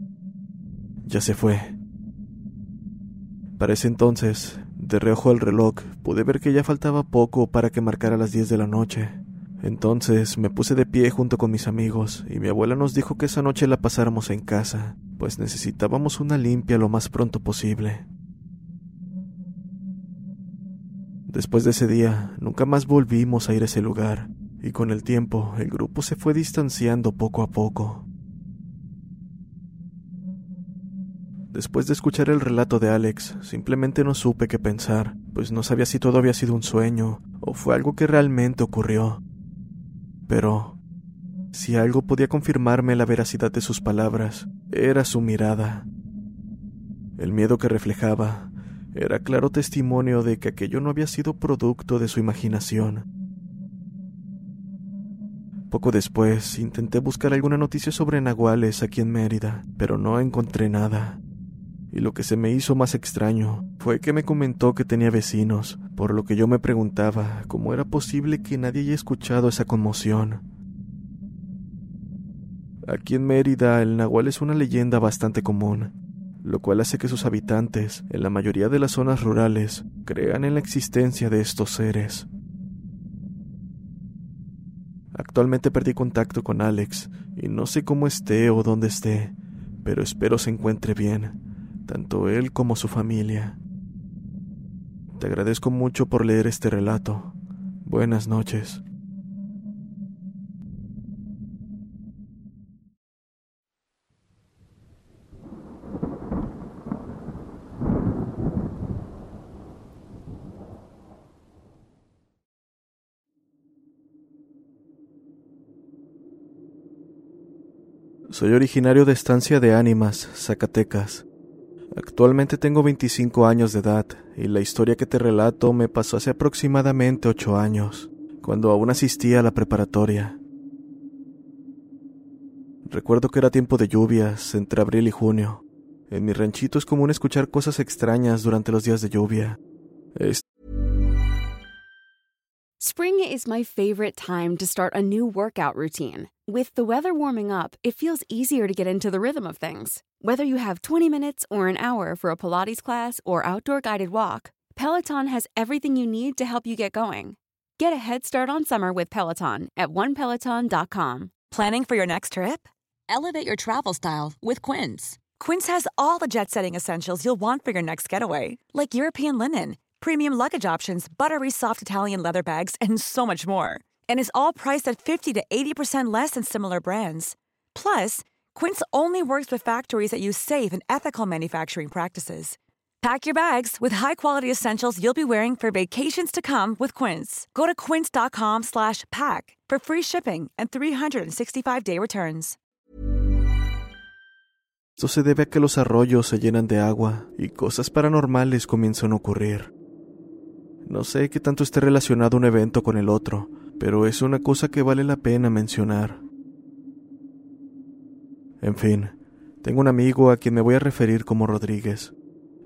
ya 1.05 1.21
se 1.21 1.35
fue. 1.35 1.77
Para 3.59 3.75
ese 3.75 3.87
entonces, 3.87 4.59
de 4.77 4.99
reojo 4.99 5.31
al 5.31 5.41
reloj, 5.41 5.77
pude 6.03 6.25
ver 6.25 6.41
que 6.41 6.53
ya 6.53 6.65
faltaba 6.65 7.05
poco 7.05 7.51
para 7.51 7.71
que 7.71 7.81
marcara 7.81 8.17
las 8.17 8.33
diez 8.33 8.49
de 8.49 8.59
la 8.59 8.67
noche. 8.67 9.24
Entonces 9.65 10.37
me 10.37 10.51
puse 10.51 10.75
de 10.75 10.85
pie 10.85 11.09
junto 11.09 11.39
con 11.39 11.51
mis 11.51 11.69
amigos 11.69 12.27
y 12.29 12.39
mi 12.39 12.49
abuela 12.49 12.77
nos 12.77 12.93
dijo 12.93 13.17
que 13.17 13.25
esa 13.25 13.41
noche 13.41 13.67
la 13.67 13.79
pasáramos 13.79 14.29
en 14.29 14.41
casa, 14.41 14.95
pues 15.19 15.39
necesitábamos 15.39 16.21
una 16.21 16.37
limpia 16.37 16.77
lo 16.77 16.91
más 16.91 17.09
pronto 17.09 17.41
posible. 17.41 18.07
Después 21.25 21.65
de 21.65 21.71
ese 21.71 21.87
día, 21.87 22.37
nunca 22.39 22.67
más 22.67 22.85
volvimos 22.85 23.49
a 23.49 23.55
ir 23.55 23.63
a 23.63 23.65
ese 23.65 23.81
lugar, 23.81 24.29
y 24.61 24.73
con 24.73 24.91
el 24.91 25.03
tiempo 25.03 25.55
el 25.57 25.71
grupo 25.71 26.03
se 26.03 26.15
fue 26.15 26.35
distanciando 26.35 27.13
poco 27.13 27.41
a 27.41 27.47
poco. 27.47 28.07
Después 31.53 31.87
de 31.87 31.95
escuchar 31.95 32.29
el 32.29 32.43
relato 32.43 32.81
de 32.81 32.91
Alex, 32.91 33.39
simplemente 33.41 34.05
no 34.05 34.13
supe 34.13 34.47
qué 34.47 34.59
pensar, 34.59 35.17
pues 35.33 35.53
no 35.53 35.63
sabía 35.63 35.87
si 35.87 35.99
todo 35.99 36.19
había 36.19 36.35
sido 36.35 36.53
un 36.53 36.63
sueño 36.63 37.23
o 37.41 37.55
fue 37.55 37.75
algo 37.75 37.95
que 37.95 38.07
realmente 38.07 38.63
ocurrió. 38.63 39.24
Pero, 40.27 40.79
si 41.53 41.77
algo 41.77 42.03
podía 42.03 42.29
confirmarme 42.29 42.97
la 42.97 43.05
veracidad 43.05 43.53
de 43.53 43.61
sus 43.61 43.81
palabras, 43.81 44.49
era 44.73 45.05
su 45.05 45.21
mirada. 45.21 45.87
El 47.19 47.33
miedo 47.33 47.59
que 47.59 47.69
reflejaba 47.69 48.51
era 48.95 49.19
claro 49.19 49.51
testimonio 49.51 50.23
de 50.23 50.39
que 50.39 50.49
aquello 50.49 50.81
no 50.81 50.91
había 50.91 51.07
sido 51.07 51.39
producto 51.39 51.99
de 51.99 52.09
su 52.09 52.21
imaginación. 52.21 53.05
Poco 55.71 55.91
después 55.91 56.59
intenté 56.59 57.01
buscar 57.01 57.35
alguna 57.35 57.57
noticia 57.57 57.91
sobre 57.91 58.21
nahuales 58.21 58.83
aquí 58.83 59.01
en 59.01 59.11
Mérida, 59.11 59.65
pero 59.77 59.99
no 59.99 60.21
encontré 60.21 60.69
nada 60.69 61.19
y 61.95 62.01
lo 62.01 62.13
que 62.13 62.25
se 62.25 62.37
me 62.37 62.51
hizo 62.51 62.75
más 62.75 62.97
extraño 62.97 63.65
fue 63.79 64.01
que 64.01 64.13
me 64.13 64.25
comentó 64.25 64.75
que 64.75 64.85
tenía 64.85 65.11
vecinos, 65.11 65.79
por 65.97 66.13
lo 66.13 66.25
que 66.25 66.37
yo 66.37 66.47
me 66.47 66.59
preguntaba 66.59 67.43
cómo 67.49 67.73
era 67.73 67.85
posible 67.85 68.43
que 68.43 68.59
nadie 68.59 68.83
haya 68.83 68.95
escuchado 68.95 69.49
esa 69.49 69.65
conmoción. 69.65 70.41
Aquí 72.87 73.15
en 73.15 73.27
Mérida 73.27 73.81
el 73.83 73.97
nahual 73.97 74.29
es 74.29 74.41
una 74.43 74.55
leyenda 74.55 74.99
bastante 74.99 75.43
común, 75.43 75.93
lo 76.43 76.61
cual 76.61 76.81
hace 76.81 76.99
que 76.99 77.09
sus 77.09 77.25
habitantes, 77.25 78.05
en 78.11 78.23
la 78.23 78.31
mayoría 78.31 78.69
de 78.69 78.79
las 78.79 78.93
zonas 78.93 79.23
rurales, 79.23 79.85
crean 80.05 80.45
en 80.45 80.55
la 80.55 80.61
existencia 80.61 81.31
de 81.31 81.41
estos 81.41 81.71
seres. 81.71 82.27
Actualmente 85.17 85.71
perdí 85.71 85.95
contacto 85.95 86.43
con 86.43 86.61
Alex 86.61 87.09
y 87.37 87.49
no 87.49 87.67
sé 87.67 87.85
cómo 87.85 88.07
esté 88.07 88.51
o 88.51 88.63
dónde 88.63 88.89
esté, 88.89 89.35
pero 89.85 90.03
espero 90.03 90.39
se 90.39 90.51
encuentre 90.51 90.95
bien 90.95 91.45
tanto 91.85 92.29
él 92.29 92.53
como 92.53 92.77
su 92.77 92.89
familia. 92.89 93.59
Te 95.25 95.29
agradezco 95.29 95.71
mucho 95.71 96.05
por 96.05 96.27
leer 96.27 96.47
este 96.47 96.69
relato. 96.69 97.33
Buenas 97.87 98.29
noches. 98.29 98.83
Soy 118.29 118.53
originario 118.53 119.07
de 119.07 119.15
Estancia 119.15 119.59
de 119.59 119.75
Ánimas, 119.75 120.29
Zacatecas. 120.35 121.25
Actualmente 121.97 122.59
tengo 122.59 122.83
25 122.83 123.47
años 123.47 123.73
de 123.73 123.79
edad 123.79 124.07
y 124.37 124.49
la 124.49 124.61
historia 124.61 124.97
que 124.97 125.07
te 125.07 125.19
relato 125.19 125.73
me 125.73 125.89
pasó 125.89 126.17
hace 126.17 126.31
aproximadamente 126.31 127.29
8 127.29 127.57
años, 127.57 128.11
cuando 128.43 128.71
aún 128.71 128.91
asistía 128.91 129.41
a 129.41 129.43
la 129.43 129.53
preparatoria. 129.53 130.37
Recuerdo 132.87 133.29
que 133.29 133.39
era 133.39 133.51
tiempo 133.51 133.77
de 133.77 133.89
lluvias, 133.89 134.55
entre 134.55 134.81
abril 134.81 135.07
y 135.07 135.13
junio. 135.13 135.65
En 136.11 136.25
mi 136.25 136.33
ranchito 136.33 136.79
es 136.79 136.87
común 136.87 137.11
escuchar 137.11 137.49
cosas 137.49 137.79
extrañas 137.79 138.43
durante 138.43 138.73
los 138.73 138.85
días 138.85 139.01
de 139.01 139.09
lluvia. 139.09 139.59
Spring 142.87 143.19
is 143.19 143.47
my 143.47 143.63
favorite 143.63 144.15
time 144.15 144.59
to 144.59 144.67
start 144.67 144.93
a 144.95 145.01
new 145.01 145.25
workout 145.25 145.75
routine. 145.75 146.29
With 146.47 146.75
the 146.75 146.85
weather 146.85 147.15
warming 147.15 147.51
up, 147.51 147.77
it 147.83 147.95
feels 147.95 148.23
easier 148.29 148.69
to 148.69 148.75
get 148.75 148.87
into 148.87 149.11
the 149.11 149.21
rhythm 149.21 149.47
of 149.47 149.57
things. 149.57 150.03
Whether 150.21 150.45
you 150.45 150.57
have 150.57 150.83
20 150.83 151.09
minutes 151.09 151.47
or 151.49 151.69
an 151.69 151.79
hour 151.79 152.15
for 152.15 152.31
a 152.31 152.37
Pilates 152.37 152.83
class 152.83 153.23
or 153.25 153.47
outdoor 153.47 153.81
guided 153.81 154.11
walk, 154.11 154.53
Peloton 154.77 155.29
has 155.29 155.47
everything 155.57 155.97
you 155.97 156.07
need 156.07 156.37
to 156.37 156.45
help 156.45 156.67
you 156.67 156.77
get 156.77 156.93
going. 156.93 157.39
Get 157.79 157.95
a 157.95 158.05
head 158.07 158.27
start 158.27 158.51
on 158.51 158.67
summer 158.67 158.93
with 158.93 159.09
Peloton 159.09 159.69
at 159.79 159.89
onepeloton.com. 159.89 161.31
Planning 161.51 161.85
for 161.87 161.97
your 161.97 162.07
next 162.07 162.35
trip? 162.35 162.69
Elevate 163.09 163.47
your 163.47 163.57
travel 163.57 163.95
style 163.95 164.35
with 164.43 164.61
Quince. 164.61 165.19
Quince 165.41 165.69
has 165.69 165.89
all 165.97 166.19
the 166.19 166.27
jet 166.29 166.51
setting 166.51 166.75
essentials 166.75 167.25
you'll 167.25 167.41
want 167.41 167.65
for 167.65 167.71
your 167.71 167.83
next 167.83 168.11
getaway, 168.11 168.59
like 168.75 168.95
European 168.95 169.39
linen, 169.39 169.77
premium 170.05 170.35
luggage 170.35 170.67
options, 170.67 171.09
buttery 171.09 171.51
soft 171.51 171.81
Italian 171.81 172.23
leather 172.23 172.43
bags, 172.43 172.77
and 172.79 173.01
so 173.01 173.25
much 173.25 173.47
more. 173.47 173.81
And 174.07 174.21
is 174.21 174.31
all 174.35 174.53
priced 174.53 174.87
at 174.87 175.01
50 175.01 175.33
to 175.33 175.43
80% 175.51 176.13
less 176.13 176.33
than 176.33 176.43
similar 176.43 176.79
brands. 176.79 177.37
Plus, 177.75 178.21
Quince 178.55 178.83
only 178.93 179.23
works 179.23 179.51
with 179.51 179.63
factories 179.63 180.11
that 180.11 180.21
use 180.21 180.37
safe 180.37 180.75
and 180.75 180.83
ethical 180.91 181.27
manufacturing 181.27 181.89
practices. 181.89 182.59
Pack 183.01 183.25
your 183.27 183.35
bags 183.35 183.79
with 183.81 183.95
high-quality 183.95 184.51
essentials 184.51 184.99
you'll 185.03 185.15
be 185.15 185.25
wearing 185.25 185.57
for 185.57 185.71
vacations 185.71 186.31
to 186.33 186.41
come 186.43 186.77
with 186.79 186.93
Quince. 186.95 187.47
Go 187.55 187.67
to 187.67 187.75
quince.com/pack 187.75 189.57
for 189.71 189.79
free 189.79 190.03
shipping 190.03 190.51
and 190.59 190.71
365-day 190.71 191.99
returns. 191.99 192.57
Esto 194.97 195.09
se 195.09 195.23
debe 195.23 195.43
a 195.43 195.47
que 195.47 195.61
los 195.61 195.77
arroyos 195.77 196.29
se 196.29 196.39
llenan 196.39 196.67
de 196.69 196.79
agua 196.79 197.27
y 197.37 197.49
cosas 197.49 197.91
paranormales 197.91 198.67
comienzan 198.67 199.13
a 199.13 199.17
ocurrir. 199.17 199.84
No 200.89 201.05
sé 201.05 201.31
qué 201.31 201.41
tanto 201.41 201.63
esté 201.63 201.81
relacionado 201.81 202.37
un 202.37 202.45
evento 202.45 202.83
con 202.83 202.97
el 202.97 203.09
otro, 203.09 203.49
pero 203.79 204.07
es 204.07 204.23
una 204.23 204.39
cosa 204.39 204.69
que 204.69 204.83
vale 204.83 205.05
la 205.05 205.17
pena 205.17 205.51
mencionar. 205.51 206.21
En 208.61 208.77
fin, 208.77 209.11
tengo 209.63 209.81
un 209.81 209.89
amigo 209.89 210.31
a 210.31 210.37
quien 210.37 210.55
me 210.55 210.61
voy 210.61 210.75
a 210.75 210.79
referir 210.79 211.25
como 211.25 211.47
Rodríguez. 211.47 212.15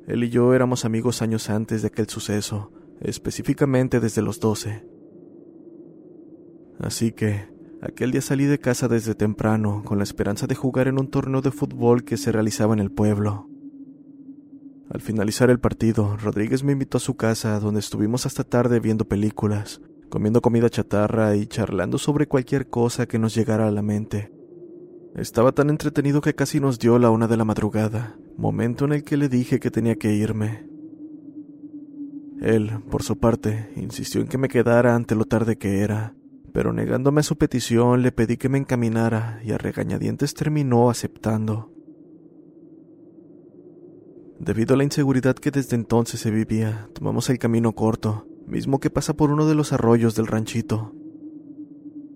Él 0.07 0.25
y 0.25 0.31
yo 0.31 0.55
éramos 0.55 0.85
amigos 0.85 1.23
años 1.23 1.51
antes 1.51 1.83
de 1.83 1.89
aquel 1.89 2.09
suceso, 2.09 2.73
específicamente 3.01 4.01
desde 4.01 4.23
los 4.23 4.41
doce. 4.41 4.85
Así 6.79 7.13
que, 7.13 7.49
aquel 7.83 8.13
día 8.13 8.21
salí 8.21 8.47
de 8.47 8.59
casa 8.59 8.89
desde 8.89 9.15
temprano 9.15 9.83
con 9.85 9.99
la 9.99 10.05
esperanza 10.05 10.47
de 10.47 10.55
jugar 10.55 10.89
en 10.89 10.99
un 10.99 11.09
torneo 11.09 11.41
de 11.41 11.51
fútbol 11.51 12.05
que 12.05 12.17
se 12.17 12.33
realizaba 12.33 12.75
en 12.75 12.81
el 12.81 12.91
pueblo. 12.91 13.49
Al 14.91 15.03
finalizar 15.03 15.51
el 15.51 15.61
partido, 15.61 16.17
Rodríguez 16.17 16.65
me 16.65 16.73
invitó 16.73 16.97
a 16.97 17.01
su 17.01 17.15
casa 17.17 17.61
donde 17.61 17.81
estuvimos 17.81 18.25
hasta 18.25 18.43
tarde 18.43 18.81
viendo 18.81 19.07
películas, 19.07 19.83
comiendo 20.09 20.41
comida 20.41 20.71
chatarra 20.71 21.37
y 21.37 21.47
charlando 21.47 21.99
sobre 21.99 22.27
cualquier 22.27 22.69
cosa 22.69 23.07
que 23.07 23.19
nos 23.19 23.35
llegara 23.35 23.69
a 23.69 23.71
la 23.71 23.83
mente. 23.83 24.33
Estaba 25.15 25.53
tan 25.53 25.69
entretenido 25.69 26.23
que 26.23 26.35
casi 26.35 26.59
nos 26.59 26.79
dio 26.79 26.99
la 26.99 27.11
una 27.11 27.27
de 27.27 27.37
la 27.37 27.45
madrugada, 27.45 28.17
momento 28.39 28.87
en 28.87 28.93
el 28.93 29.05
que 29.05 29.19
le 29.19 29.29
dije 29.29 29.61
que 29.61 29.71
tenía 29.71 29.97
que 29.97 30.15
irme. 30.15 30.67
Él, 32.41 32.71
por 32.91 33.03
su 33.03 33.19
parte, 33.19 33.73
insistió 33.77 34.23
en 34.23 34.29
que 34.29 34.39
me 34.39 34.49
quedara 34.49 34.95
ante 34.95 35.15
lo 35.15 35.25
tarde 35.27 35.59
que 35.59 35.81
era, 35.81 36.15
pero 36.55 36.73
negándome 36.73 37.21
a 37.21 37.25
su 37.25 37.37
petición 37.37 38.01
le 38.01 38.13
pedí 38.13 38.39
que 38.39 38.49
me 38.49 38.59
encaminara 38.59 39.41
y 39.45 39.53
a 39.53 39.59
regañadientes 39.59 40.33
terminó 40.33 40.89
aceptando. 40.89 41.78
Debido 44.39 44.75
a 44.75 44.77
la 44.79 44.85
inseguridad 44.85 45.35
que 45.35 45.51
desde 45.51 45.75
entonces 45.75 46.21
se 46.21 46.31
vivía, 46.31 46.89
tomamos 46.93 47.29
el 47.29 47.39
camino 47.39 47.73
corto, 47.73 48.27
mismo 48.47 48.79
que 48.79 48.89
pasa 48.89 49.15
por 49.15 49.31
uno 49.31 49.47
de 49.47 49.55
los 49.55 49.73
arroyos 49.73 50.15
del 50.15 50.29
ranchito. 50.29 50.95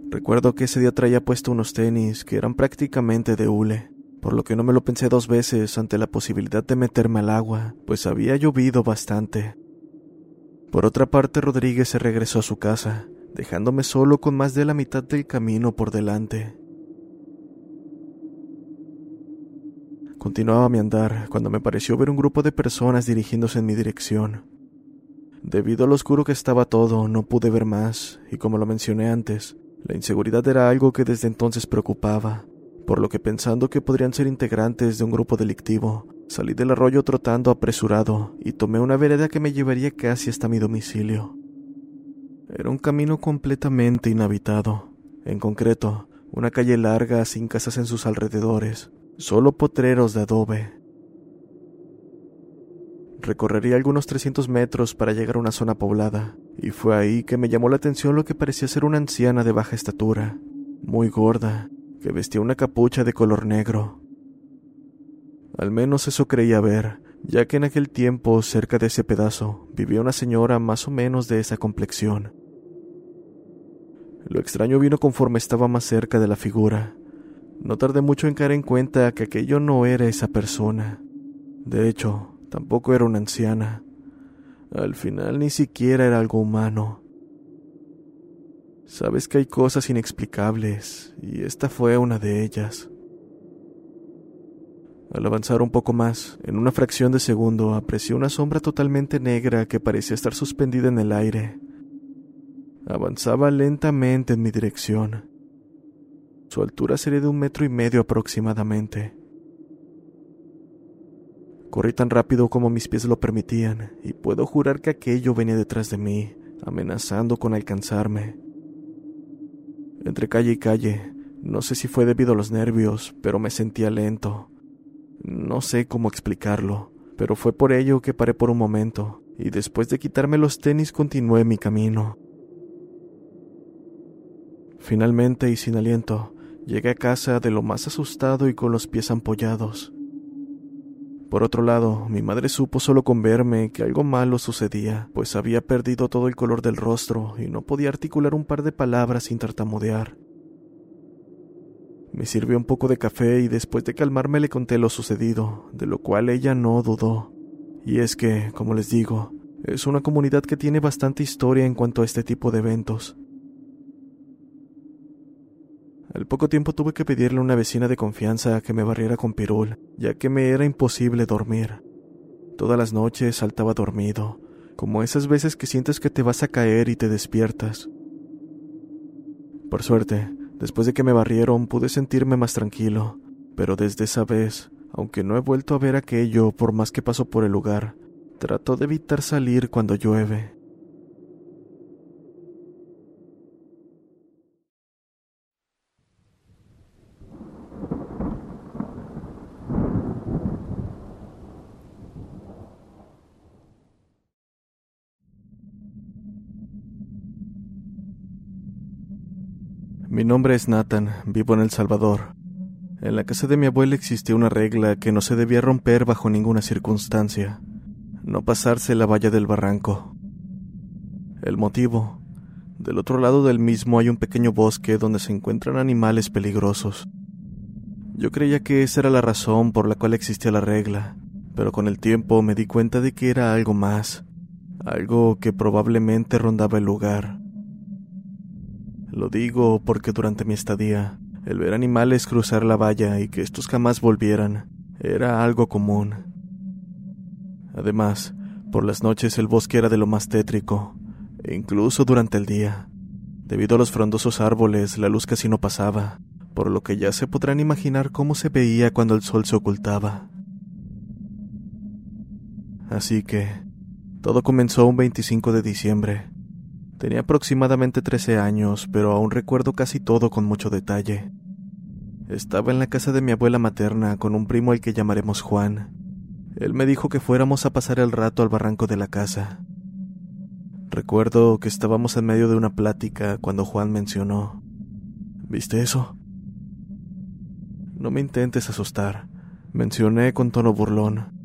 Recuerdo 0.09 0.55
que 0.55 0.65
ese 0.65 0.79
día 0.79 0.93
traía 0.93 1.25
puesto 1.25 1.51
unos 1.51 1.73
tenis 1.73 2.25
que 2.25 2.37
eran 2.37 2.55
prácticamente 2.55 3.35
de 3.35 3.49
hule, 3.49 3.91
por 4.21 4.35
lo 4.35 4.45
que 4.45 4.55
no 4.55 4.63
me 4.63 4.73
lo 4.73 4.85
pensé 4.85 5.09
dos 5.09 5.27
veces 5.27 5.79
ante 5.79 5.99
la 5.99 6.07
posibilidad 6.07 6.65
de 6.65 6.77
meterme 6.77 7.21
al 7.21 7.31
agua, 7.31 7.75
pues 7.87 8.07
había 8.07 8.37
llovido 8.37 8.85
bastante. 8.85 9.57
Por 10.71 10.87
otra 10.87 11.07
parte, 11.07 11.41
Rodríguez 11.41 11.89
se 11.89 11.99
regresó 11.99 12.39
a 12.39 12.43
su 12.43 12.57
casa, 12.57 13.09
dejándome 13.35 13.83
solo 13.83 14.21
con 14.21 14.37
más 14.37 14.55
de 14.55 14.65
la 14.65 14.75
mitad 14.75 15.03
del 15.03 15.27
camino 15.27 15.75
por 15.75 15.91
delante. 15.91 16.57
Continuaba 20.23 20.69
mi 20.69 20.79
andar 20.79 21.27
cuando 21.31 21.51
me 21.51 21.59
pareció 21.59 21.97
ver 21.97 22.09
un 22.09 22.15
grupo 22.15 22.45
de 22.45 22.53
personas 22.53 23.07
dirigiéndose 23.07 23.59
en 23.59 23.67
mi 23.67 23.75
dirección. 23.75 24.45
Debido 25.43 25.85
a 25.85 25.89
lo 25.89 25.97
oscuro 25.97 26.23
que 26.23 26.31
estaba 26.31 26.65
todo, 26.65 27.09
no 27.09 27.25
pude 27.25 27.51
ver 27.51 27.65
más, 27.65 28.21
y 28.31 28.37
como 28.37 28.57
lo 28.57 28.65
mencioné 28.65 29.11
antes, 29.11 29.57
la 29.83 29.97
inseguridad 29.97 30.47
era 30.47 30.71
algo 30.71 30.93
que 30.93 31.03
desde 31.03 31.27
entonces 31.27 31.67
preocupaba, 31.67 32.45
por 32.87 33.01
lo 33.01 33.09
que 33.09 33.19
pensando 33.19 33.69
que 33.69 33.81
podrían 33.81 34.15
ser 34.15 34.29
integrantes 34.29 34.97
de 34.97 35.03
un 35.03 35.11
grupo 35.11 35.37
delictivo, 35.37 36.07
salí 36.29 36.55
del 36.55 36.71
arroyo 36.71 37.03
trotando 37.03 37.51
apresurado 37.51 38.37
y 38.39 38.53
tomé 38.53 38.79
una 38.79 38.97
vereda 38.97 39.27
que 39.27 39.41
me 39.41 39.53
llevaría 39.53 39.91
casi 39.91 40.31
hasta 40.31 40.49
mi 40.49 40.61
domicilio. 40.61 41.37
Era 42.49 42.71
un 42.71 42.79
camino 42.79 43.19
completamente 43.19 44.09
inhabitado, 44.09 44.89
en 45.25 45.41
concreto, 45.41 46.09
una 46.31 46.53
calle 46.53 46.77
larga 46.77 47.25
sin 47.25 47.49
casas 47.49 47.77
en 47.77 47.87
sus 47.87 48.07
alrededores, 48.07 48.93
solo 49.19 49.53
potreros 49.53 50.15
de 50.15 50.23
adobe. 50.23 50.73
Recorrería 53.21 53.77
algunos 53.77 54.07
300 54.07 54.49
metros 54.49 54.95
para 54.95 55.13
llegar 55.13 55.37
a 55.37 55.39
una 55.39 55.53
zona 55.53 55.77
poblada, 55.77 56.37
y 56.59 56.71
fue 56.71 56.97
ahí 56.97 57.23
que 57.23 57.37
me 57.37 57.49
llamó 57.49 57.69
la 57.69 57.77
atención 57.77 58.17
lo 58.17 58.25
que 58.25 58.35
parecía 58.35 58.67
ser 58.67 58.85
una 58.85 58.99
anciana 58.99 59.45
de 59.45 59.53
baja 59.53 59.77
estatura, 59.77 60.39
muy 60.83 61.09
gorda, 61.09 61.71
que 62.01 62.11
vestía 62.11 62.41
una 62.41 62.57
capucha 62.57 63.05
de 63.05 63.13
color 63.13 63.47
negro. 63.47 64.01
Al 65.57 65.71
menos 65.71 66.09
eso 66.09 66.27
creía 66.27 66.61
ver, 66.61 67.01
ya 67.23 67.47
que 67.47 67.59
en 67.59 67.65
aquel 67.65 67.91
tiempo, 67.91 68.43
cerca 68.43 68.79
de 68.79 68.87
ese 68.87 69.05
pedazo, 69.05 69.69
vivía 69.73 70.01
una 70.01 70.13
señora 70.13 70.59
más 70.59 70.89
o 70.89 70.91
menos 70.91 71.29
de 71.29 71.39
esa 71.39 71.57
complexión. 71.57 72.35
Lo 74.27 74.41
extraño 74.41 74.79
vino 74.79 74.99
conforme 74.99 75.39
estaba 75.39 75.69
más 75.69 75.85
cerca 75.85 76.19
de 76.19 76.27
la 76.27 76.37
figura. 76.37 76.97
No 77.63 77.79
tardé 77.79 78.01
mucho 78.01 78.27
en 78.27 78.35
caer 78.35 78.53
en 78.53 78.63
cuenta 78.63 79.13
que 79.13 79.25
aquello 79.25 79.61
no 79.61 79.87
era 79.87 80.07
esa 80.09 80.27
persona. 80.27 81.01
De 81.65 81.89
hecho, 81.89 82.37
tampoco 82.51 82.93
era 82.93 83.05
una 83.05 83.19
anciana. 83.19 83.85
Al 84.73 84.97
final 84.97 85.39
ni 85.39 85.49
siquiera 85.49 86.07
era 86.07 86.19
algo 86.19 86.41
humano. 86.41 87.03
Sabes 88.85 89.29
que 89.29 89.39
hay 89.39 89.47
cosas 89.47 89.89
inexplicables, 89.91 91.15
y 91.23 91.43
esta 91.43 91.69
fue 91.69 91.97
una 91.97 92.19
de 92.19 92.45
ellas. 92.45 92.91
Al 95.13 95.25
avanzar 95.25 95.63
un 95.63 95.71
poco 95.71 95.93
más, 95.93 96.39
en 96.43 96.59
una 96.59 96.73
fracción 96.73 97.13
de 97.13 97.21
segundo 97.21 97.75
aprecié 97.75 98.17
una 98.17 98.29
sombra 98.29 98.61
totalmente 98.61 99.21
negra 99.21 99.67
que 99.67 99.79
parecía 99.79 100.15
estar 100.15 100.35
suspendida 100.35 100.89
en 100.89 100.99
el 100.99 101.13
aire. 101.13 101.61
Avanzaba 102.87 103.51
lentamente 103.51 104.33
en 104.33 104.43
mi 104.43 104.51
dirección. 104.51 105.32
Su 106.53 106.61
altura 106.61 106.99
sería 106.99 107.19
de 107.19 107.29
un 107.29 107.39
metro 107.39 107.65
y 107.65 107.71
medio 107.71 108.03
aproximadamente. 108.03 109.17
Corrí 111.71 111.95
tan 111.95 112.11
rápido 112.11 112.51
como 112.51 112.69
mis 112.69 112.89
pies 112.89 113.07
lo 113.07 113.19
permitían, 113.19 113.93
y 114.03 114.13
puedo 114.13 114.45
jurar 114.45 114.83
que 114.83 114.91
aquello 114.91 115.33
venía 115.33 115.57
detrás 115.57 115.89
de 115.89 115.97
mí, 115.97 116.37
amenazando 116.63 117.39
con 117.39 117.55
alcanzarme. 117.55 118.37
Entre 120.05 120.29
calle 120.29 120.53
y 120.53 120.59
calle, 120.59 121.15
no 121.41 121.63
sé 121.63 121.75
si 121.75 121.89
fue 121.89 122.05
debido 122.05 122.35
a 122.35 122.37
los 122.37 122.51
nervios, 122.51 123.15
pero 123.23 123.39
me 123.39 123.49
sentía 123.49 123.89
lento. 123.89 124.51
No 125.23 125.63
sé 125.63 125.87
cómo 125.87 126.09
explicarlo, 126.09 126.93
pero 127.17 127.35
fue 127.35 127.55
por 127.55 127.73
ello 127.73 128.03
que 128.03 128.13
paré 128.13 128.35
por 128.35 128.51
un 128.51 128.59
momento, 128.59 129.23
y 129.39 129.49
después 129.49 129.89
de 129.89 129.99
quitarme 129.99 130.37
los 130.37 130.59
tenis 130.59 130.93
continué 130.93 131.47
mi 131.47 131.57
camino. 131.57 132.19
Finalmente 134.81 135.49
y 135.49 135.57
sin 135.57 135.77
aliento, 135.77 136.35
llegué 136.67 136.91
a 136.91 136.95
casa 136.95 137.41
de 137.41 137.51
lo 137.51 137.63
más 137.63 137.87
asustado 137.87 138.49
y 138.49 138.55
con 138.55 138.73
los 138.73 138.87
pies 138.87 139.11
ampollados. 139.11 139.93
Por 141.31 141.43
otro 141.43 141.63
lado, 141.63 142.09
mi 142.11 142.21
madre 142.21 142.51
supo 142.51 142.79
solo 142.79 143.05
con 143.05 143.23
verme 143.23 143.73
que 143.73 143.83
algo 143.83 144.05
malo 144.05 144.39
sucedía, 144.39 145.09
pues 145.15 145.35
había 145.35 145.63
perdido 145.63 146.09
todo 146.11 146.29
el 146.29 146.37
color 146.37 146.61
del 146.61 146.77
rostro 146.77 147.35
y 147.39 147.49
no 147.49 147.63
podía 147.63 147.89
articular 147.89 148.35
un 148.35 148.45
par 148.45 148.63
de 148.63 148.73
palabras 148.73 149.25
sin 149.25 149.39
tartamudear. 149.39 150.17
Me 152.13 152.27
sirvió 152.27 152.59
un 152.59 152.65
poco 152.65 152.89
de 152.89 152.99
café 152.99 153.41
y 153.41 153.49
después 153.49 153.85
de 153.85 153.95
calmarme 153.95 154.41
le 154.41 154.51
conté 154.51 154.77
lo 154.77 154.91
sucedido, 154.91 155.71
de 155.73 155.87
lo 155.87 155.97
cual 155.99 156.29
ella 156.29 156.55
no 156.55 156.83
dudó. 156.83 157.33
Y 157.87 158.01
es 158.01 158.15
que, 158.15 158.53
como 158.55 158.75
les 158.75 158.91
digo, 158.91 159.33
es 159.65 159.87
una 159.87 160.03
comunidad 160.03 160.43
que 160.43 160.59
tiene 160.59 160.81
bastante 160.81 161.23
historia 161.23 161.65
en 161.65 161.75
cuanto 161.75 162.03
a 162.03 162.05
este 162.05 162.23
tipo 162.23 162.51
de 162.51 162.59
eventos. 162.59 163.17
Al 166.15 166.27
poco 166.27 166.49
tiempo 166.49 166.73
tuve 166.75 166.93
que 166.93 167.05
pedirle 167.05 167.39
a 167.39 167.43
una 167.43 167.55
vecina 167.55 167.89
de 167.89 167.97
confianza 167.97 168.61
que 168.61 168.73
me 168.73 168.83
barriera 168.83 169.17
con 169.17 169.33
pirul, 169.33 169.79
ya 169.97 170.15
que 170.15 170.29
me 170.29 170.51
era 170.51 170.65
imposible 170.65 171.27
dormir. 171.27 171.83
Todas 172.59 172.79
las 172.79 172.93
noches 172.93 173.37
saltaba 173.37 173.75
dormido, 173.75 174.41
como 174.77 175.03
esas 175.03 175.27
veces 175.27 175.57
que 175.57 175.67
sientes 175.67 176.01
que 176.01 176.11
te 176.11 176.23
vas 176.23 176.43
a 176.43 176.49
caer 176.49 176.89
y 176.89 176.97
te 176.97 177.09
despiertas. 177.09 177.89
Por 179.71 179.83
suerte, 179.83 180.29
Después 180.63 180.87
de 180.87 180.95
que 180.95 181.03
me 181.03 181.13
barrieron 181.13 181.67
pude 181.67 181.89
sentirme 181.89 182.37
más 182.37 182.55
tranquilo, 182.55 183.19
pero 183.57 183.75
desde 183.75 184.05
esa 184.05 184.25
vez, 184.25 184.71
aunque 184.93 185.25
no 185.25 185.37
he 185.37 185.41
vuelto 185.41 185.75
a 185.75 185.79
ver 185.79 185.97
aquello 185.97 186.53
por 186.53 186.71
más 186.71 186.93
que 186.93 187.03
paso 187.03 187.25
por 187.25 187.43
el 187.43 187.51
lugar, 187.51 187.97
trato 188.39 188.77
de 188.77 188.85
evitar 188.85 189.23
salir 189.23 189.71
cuando 189.71 189.97
llueve. 189.97 190.55
Mi 210.13 210.25
nombre 210.25 210.55
es 210.55 210.69
Nathan, 210.69 211.09
vivo 211.25 211.55
en 211.55 211.61
El 211.61 211.71
Salvador. 211.71 212.35
En 213.01 213.17
la 213.17 213.25
casa 213.25 213.47
de 213.47 213.57
mi 213.57 213.65
abuela 213.65 213.95
existía 213.95 214.37
una 214.37 214.51
regla 214.51 214.97
que 214.97 215.11
no 215.11 215.23
se 215.23 215.37
debía 215.37 215.63
romper 215.63 216.05
bajo 216.05 216.29
ninguna 216.29 216.61
circunstancia. 216.61 217.63
No 218.23 218.43
pasarse 218.43 218.95
la 218.95 219.07
valla 219.07 219.31
del 219.31 219.47
barranco. 219.47 220.15
El 221.43 221.57
motivo. 221.57 222.21
Del 222.79 222.99
otro 222.99 223.17
lado 223.17 223.43
del 223.43 223.59
mismo 223.59 223.99
hay 223.99 224.11
un 224.11 224.19
pequeño 224.19 224.53
bosque 224.53 224.99
donde 224.99 225.19
se 225.19 225.33
encuentran 225.33 225.79
animales 225.79 226.29
peligrosos. 226.29 227.09
Yo 228.15 228.31
creía 228.31 228.61
que 228.61 228.83
esa 228.83 229.01
era 229.01 229.09
la 229.09 229.23
razón 229.23 229.73
por 229.73 229.89
la 229.89 229.95
cual 229.95 230.13
existía 230.13 230.53
la 230.53 230.61
regla, 230.61 231.17
pero 231.55 231.73
con 231.73 231.89
el 231.89 231.99
tiempo 231.99 232.43
me 232.43 232.55
di 232.55 232.67
cuenta 232.67 233.01
de 233.01 233.13
que 233.13 233.31
era 233.31 233.55
algo 233.55 233.73
más, 233.73 234.27
algo 234.85 235.39
que 235.39 235.55
probablemente 235.55 236.37
rondaba 236.37 236.77
el 236.77 236.85
lugar. 236.85 237.42
Lo 239.13 239.29
digo 239.29 239.83
porque 239.85 240.13
durante 240.13 240.47
mi 240.47 240.55
estadía, 240.55 241.19
el 241.45 241.59
ver 241.59 241.75
animales 241.75 242.27
cruzar 242.27 242.65
la 242.65 242.79
valla 242.79 243.21
y 243.21 243.29
que 243.29 243.43
estos 243.43 243.69
jamás 243.69 244.01
volvieran 244.01 244.71
era 245.01 245.45
algo 245.45 245.69
común. 245.69 246.15
Además, 247.75 248.35
por 248.73 248.85
las 248.85 249.03
noches 249.03 249.37
el 249.37 249.49
bosque 249.49 249.77
era 249.77 249.91
de 249.91 249.99
lo 249.99 250.07
más 250.07 250.31
tétrico, 250.31 250.97
e 251.45 251.55
incluso 251.55 252.07
durante 252.07 252.39
el 252.39 252.47
día. 252.47 252.89
Debido 253.45 253.75
a 253.77 253.79
los 253.79 253.93
frondosos 253.93 254.41
árboles, 254.41 254.97
la 254.97 255.11
luz 255.11 255.27
casi 255.27 255.47
no 255.47 255.61
pasaba, 255.61 256.19
por 256.55 256.71
lo 256.71 256.83
que 256.83 256.97
ya 256.97 257.13
se 257.13 257.27
podrán 257.27 257.61
imaginar 257.61 258.13
cómo 258.13 258.35
se 258.35 258.49
veía 258.49 258.95
cuando 258.95 259.15
el 259.15 259.21
sol 259.21 259.45
se 259.45 259.57
ocultaba. 259.57 260.31
Así 262.89 263.23
que, 263.23 263.49
todo 264.23 264.43
comenzó 264.43 264.87
un 264.87 264.97
25 264.97 265.53
de 265.53 265.61
diciembre, 265.61 266.32
Tenía 267.03 267.19
aproximadamente 267.19 268.01
13 268.01 268.39
años, 268.39 268.89
pero 268.93 269.11
aún 269.11 269.33
recuerdo 269.33 269.73
casi 269.73 269.99
todo 269.99 270.31
con 270.31 270.45
mucho 270.45 270.71
detalle. 270.71 271.33
Estaba 272.29 272.71
en 272.71 272.79
la 272.79 272.87
casa 272.87 273.11
de 273.11 273.21
mi 273.21 273.33
abuela 273.33 273.59
materna 273.59 274.19
con 274.19 274.37
un 274.37 274.47
primo 274.47 274.71
al 274.71 274.81
que 274.81 274.93
llamaremos 274.93 275.41
Juan. 275.41 275.91
Él 276.55 276.75
me 276.75 276.87
dijo 276.87 277.09
que 277.09 277.19
fuéramos 277.19 277.67
a 277.67 277.73
pasar 277.73 277.99
el 277.99 278.13
rato 278.13 278.45
al 278.45 278.51
barranco 278.51 278.87
de 278.87 278.97
la 278.97 279.09
casa. 279.09 279.59
Recuerdo 280.91 281.59
que 281.59 281.67
estábamos 281.67 282.17
en 282.17 282.27
medio 282.27 282.49
de 282.49 282.55
una 282.55 282.77
plática 282.77 283.37
cuando 283.39 283.65
Juan 283.65 283.91
mencionó, 283.91 284.63
¿Viste 285.49 285.83
eso? 285.83 286.17
No 287.97 288.13
me 288.13 288.21
intentes 288.21 288.71
asustar, 288.71 289.27
mencioné 289.73 290.33
con 290.35 290.53
tono 290.53 290.73
burlón 290.73 291.42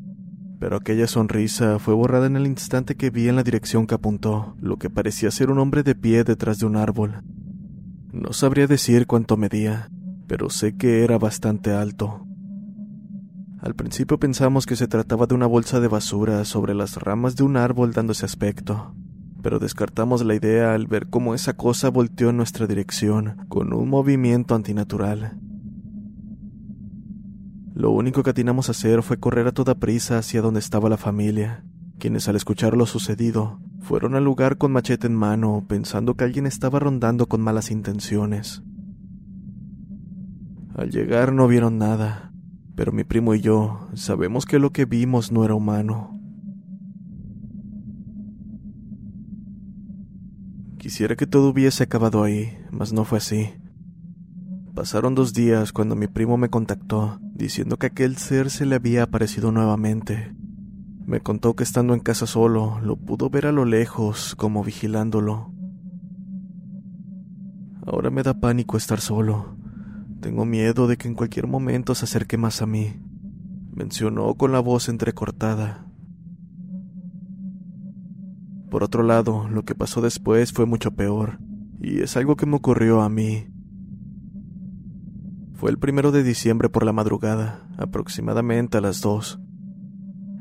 pero 0.58 0.76
aquella 0.76 1.06
sonrisa 1.06 1.78
fue 1.78 1.94
borrada 1.94 2.26
en 2.26 2.36
el 2.36 2.46
instante 2.46 2.96
que 2.96 3.10
vi 3.10 3.28
en 3.28 3.36
la 3.36 3.42
dirección 3.42 3.86
que 3.86 3.94
apuntó, 3.94 4.56
lo 4.60 4.76
que 4.76 4.90
parecía 4.90 5.30
ser 5.30 5.50
un 5.50 5.58
hombre 5.58 5.82
de 5.82 5.94
pie 5.94 6.24
detrás 6.24 6.58
de 6.58 6.66
un 6.66 6.76
árbol. 6.76 7.22
No 8.12 8.32
sabría 8.32 8.66
decir 8.66 9.06
cuánto 9.06 9.36
medía, 9.36 9.90
pero 10.26 10.50
sé 10.50 10.76
que 10.76 11.04
era 11.04 11.18
bastante 11.18 11.72
alto. 11.72 12.24
Al 13.60 13.74
principio 13.74 14.18
pensamos 14.18 14.66
que 14.66 14.76
se 14.76 14.88
trataba 14.88 15.26
de 15.26 15.34
una 15.34 15.46
bolsa 15.46 15.80
de 15.80 15.88
basura 15.88 16.44
sobre 16.44 16.74
las 16.74 16.96
ramas 16.96 17.36
de 17.36 17.44
un 17.44 17.56
árbol 17.56 17.92
dándose 17.92 18.24
aspecto, 18.24 18.94
pero 19.42 19.58
descartamos 19.58 20.24
la 20.24 20.34
idea 20.34 20.74
al 20.74 20.86
ver 20.86 21.08
cómo 21.08 21.34
esa 21.34 21.54
cosa 21.54 21.88
volteó 21.88 22.30
en 22.30 22.36
nuestra 22.36 22.66
dirección 22.66 23.44
con 23.48 23.72
un 23.72 23.88
movimiento 23.88 24.54
antinatural. 24.54 25.38
Lo 27.78 27.92
único 27.92 28.24
que 28.24 28.30
atinamos 28.30 28.68
a 28.68 28.72
hacer 28.72 29.04
fue 29.04 29.20
correr 29.20 29.46
a 29.46 29.52
toda 29.52 29.76
prisa 29.76 30.18
hacia 30.18 30.42
donde 30.42 30.58
estaba 30.58 30.88
la 30.88 30.96
familia, 30.96 31.62
quienes 32.00 32.26
al 32.26 32.34
escuchar 32.34 32.76
lo 32.76 32.86
sucedido 32.86 33.60
fueron 33.78 34.16
al 34.16 34.24
lugar 34.24 34.58
con 34.58 34.72
machete 34.72 35.06
en 35.06 35.14
mano, 35.14 35.64
pensando 35.68 36.16
que 36.16 36.24
alguien 36.24 36.44
estaba 36.46 36.80
rondando 36.80 37.26
con 37.26 37.40
malas 37.40 37.70
intenciones. 37.70 38.64
Al 40.74 40.90
llegar 40.90 41.32
no 41.32 41.46
vieron 41.46 41.78
nada, 41.78 42.32
pero 42.74 42.90
mi 42.90 43.04
primo 43.04 43.32
y 43.36 43.42
yo 43.42 43.88
sabemos 43.94 44.44
que 44.44 44.58
lo 44.58 44.72
que 44.72 44.84
vimos 44.84 45.30
no 45.30 45.44
era 45.44 45.54
humano. 45.54 46.20
Quisiera 50.78 51.14
que 51.14 51.28
todo 51.28 51.50
hubiese 51.50 51.84
acabado 51.84 52.24
ahí, 52.24 52.58
mas 52.72 52.92
no 52.92 53.04
fue 53.04 53.18
así. 53.18 53.52
Pasaron 54.78 55.16
dos 55.16 55.32
días 55.32 55.72
cuando 55.72 55.96
mi 55.96 56.06
primo 56.06 56.36
me 56.36 56.50
contactó, 56.50 57.18
diciendo 57.34 57.78
que 57.78 57.88
aquel 57.88 58.16
ser 58.16 58.48
se 58.48 58.64
le 58.64 58.76
había 58.76 59.02
aparecido 59.02 59.50
nuevamente. 59.50 60.32
Me 61.04 61.18
contó 61.18 61.56
que 61.56 61.64
estando 61.64 61.94
en 61.94 62.00
casa 62.00 62.28
solo, 62.28 62.78
lo 62.80 62.94
pudo 62.94 63.28
ver 63.28 63.46
a 63.46 63.50
lo 63.50 63.64
lejos, 63.64 64.36
como 64.36 64.62
vigilándolo. 64.62 65.52
Ahora 67.84 68.10
me 68.10 68.22
da 68.22 68.38
pánico 68.38 68.76
estar 68.76 69.00
solo. 69.00 69.56
Tengo 70.20 70.44
miedo 70.44 70.86
de 70.86 70.96
que 70.96 71.08
en 71.08 71.14
cualquier 71.14 71.48
momento 71.48 71.96
se 71.96 72.04
acerque 72.04 72.38
más 72.38 72.62
a 72.62 72.66
mí. 72.66 73.00
mencionó 73.74 74.32
con 74.36 74.52
la 74.52 74.60
voz 74.60 74.88
entrecortada. 74.88 75.88
Por 78.70 78.84
otro 78.84 79.02
lado, 79.02 79.48
lo 79.48 79.64
que 79.64 79.74
pasó 79.74 80.00
después 80.02 80.52
fue 80.52 80.66
mucho 80.66 80.92
peor, 80.92 81.40
y 81.80 81.98
es 82.02 82.16
algo 82.16 82.36
que 82.36 82.46
me 82.46 82.54
ocurrió 82.54 83.02
a 83.02 83.08
mí. 83.08 83.48
Fue 85.58 85.72
el 85.72 85.78
primero 85.78 86.12
de 86.12 86.22
diciembre 86.22 86.68
por 86.68 86.84
la 86.84 86.92
madrugada, 86.92 87.66
aproximadamente 87.78 88.78
a 88.78 88.80
las 88.80 89.00
dos. 89.00 89.40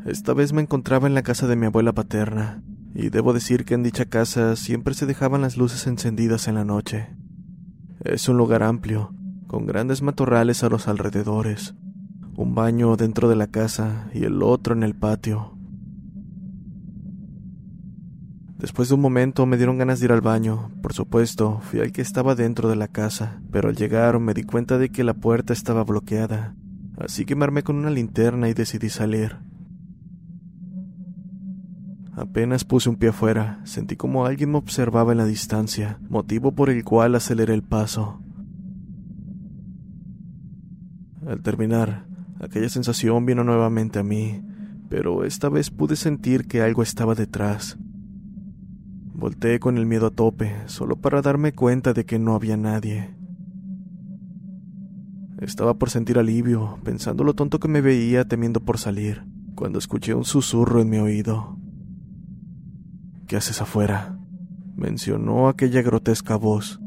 Esta 0.06 0.36
vez 0.36 0.54
me 0.54 0.62
encontraba 0.62 1.08
en 1.08 1.16
la 1.16 1.24
casa 1.24 1.48
de 1.48 1.56
mi 1.56 1.66
abuela 1.66 1.92
paterna, 1.92 2.62
y 2.94 3.10
debo 3.10 3.34
decir 3.34 3.66
que 3.66 3.74
en 3.74 3.82
dicha 3.82 4.06
casa 4.06 4.56
siempre 4.56 4.94
se 4.94 5.08
dejaban 5.08 5.42
las 5.42 5.58
luces 5.58 5.88
encendidas 5.88 6.48
en 6.48 6.54
la 6.54 6.66
noche. 6.66 7.16
Es 8.06 8.30
un 8.30 8.38
lugar 8.38 8.62
amplio, 8.62 9.12
con 9.48 9.66
grandes 9.66 10.04
matorrales 10.04 10.64
a 10.64 10.70
los 10.70 10.88
alrededores, 10.88 11.74
un 12.36 12.54
baño 12.54 12.96
dentro 12.96 13.28
de 13.28 13.38
la 13.38 13.48
casa 13.48 14.12
y 14.14 14.24
el 14.24 14.44
otro 14.44 14.76
en 14.76 14.84
el 14.84 14.94
patio. 14.94 15.57
Después 18.58 18.90
de 18.90 18.96
un 18.96 19.02
momento 19.02 19.46
me 19.46 19.58
dieron 19.58 19.78
ganas 19.78 20.00
de 20.00 20.06
ir 20.06 20.12
al 20.12 20.22
baño. 20.22 20.72
Por 20.82 20.94
supuesto, 20.94 21.60
fui 21.62 21.80
al 21.80 21.92
que 21.92 22.02
estaba 22.02 22.34
dentro 22.34 22.70
de 22.70 22.76
la 22.76 22.88
casa, 22.88 23.40
pero 23.52 23.70
al 23.70 23.76
llegar 23.76 24.20
me 24.20 24.34
di 24.34 24.44
cuenta 24.44 24.80
de 24.80 24.90
que 24.90 25.04
la 25.04 25.14
puerta 25.14 25.54
estaba 25.54 25.84
bloqueada, 25.84 26.56
así 26.98 27.24
que 27.26 27.36
me 27.36 27.44
armé 27.44 27.62
con 27.62 27.76
una 27.76 27.92
linterna 27.92 28.50
y 28.50 28.56
decidí 28.56 28.90
salir. 28.90 29.38
Apenas 32.16 32.66
puse 32.66 32.90
un 32.90 32.96
pie 32.96 33.10
afuera, 33.10 33.62
sentí 33.64 33.96
como 33.96 34.26
alguien 34.26 34.52
me 34.52 34.58
observaba 34.58 35.12
en 35.12 35.20
la 35.20 35.26
distancia, 35.26 36.00
motivo 36.10 36.52
por 36.54 36.72
el 36.72 36.84
cual 36.84 37.14
aceleré 37.14 37.54
el 37.54 37.62
paso. 37.62 38.20
Al 41.28 41.44
terminar, 41.44 42.08
aquella 42.40 42.70
sensación 42.70 43.24
vino 43.28 43.44
nuevamente 43.44 44.00
a 44.00 44.04
mí, 44.04 44.42
pero 44.90 45.26
esta 45.26 45.48
vez 45.48 45.70
pude 45.70 45.96
sentir 45.96 46.48
que 46.48 46.64
algo 46.64 46.82
estaba 46.82 47.14
detrás. 47.14 47.78
Volté 49.18 49.60
con 49.60 49.80
el 49.80 49.88
miedo 49.88 50.06
a 50.06 50.12
tope, 50.12 50.56
solo 50.68 50.96
para 50.96 51.24
darme 51.24 51.52
cuenta 51.52 51.92
de 51.92 52.06
que 52.06 52.20
no 52.20 52.36
había 52.36 52.56
nadie. 52.56 53.16
Estaba 55.40 55.80
por 55.80 55.90
sentir 55.90 56.20
alivio, 56.20 56.78
pensando 56.84 57.24
lo 57.24 57.34
tonto 57.34 57.60
que 57.60 57.68
me 57.68 57.82
veía 57.82 58.26
temiendo 58.26 58.60
por 58.60 58.78
salir, 58.78 59.24
cuando 59.56 59.80
escuché 59.80 60.14
un 60.14 60.24
susurro 60.24 60.82
en 60.82 60.90
mi 60.92 61.00
oído. 61.00 61.58
¿Qué 63.26 63.38
haces 63.38 63.60
afuera? 63.60 64.20
mencionó 64.76 65.50
aquella 65.50 65.82
grotesca 65.82 66.36
voz. 66.36 66.80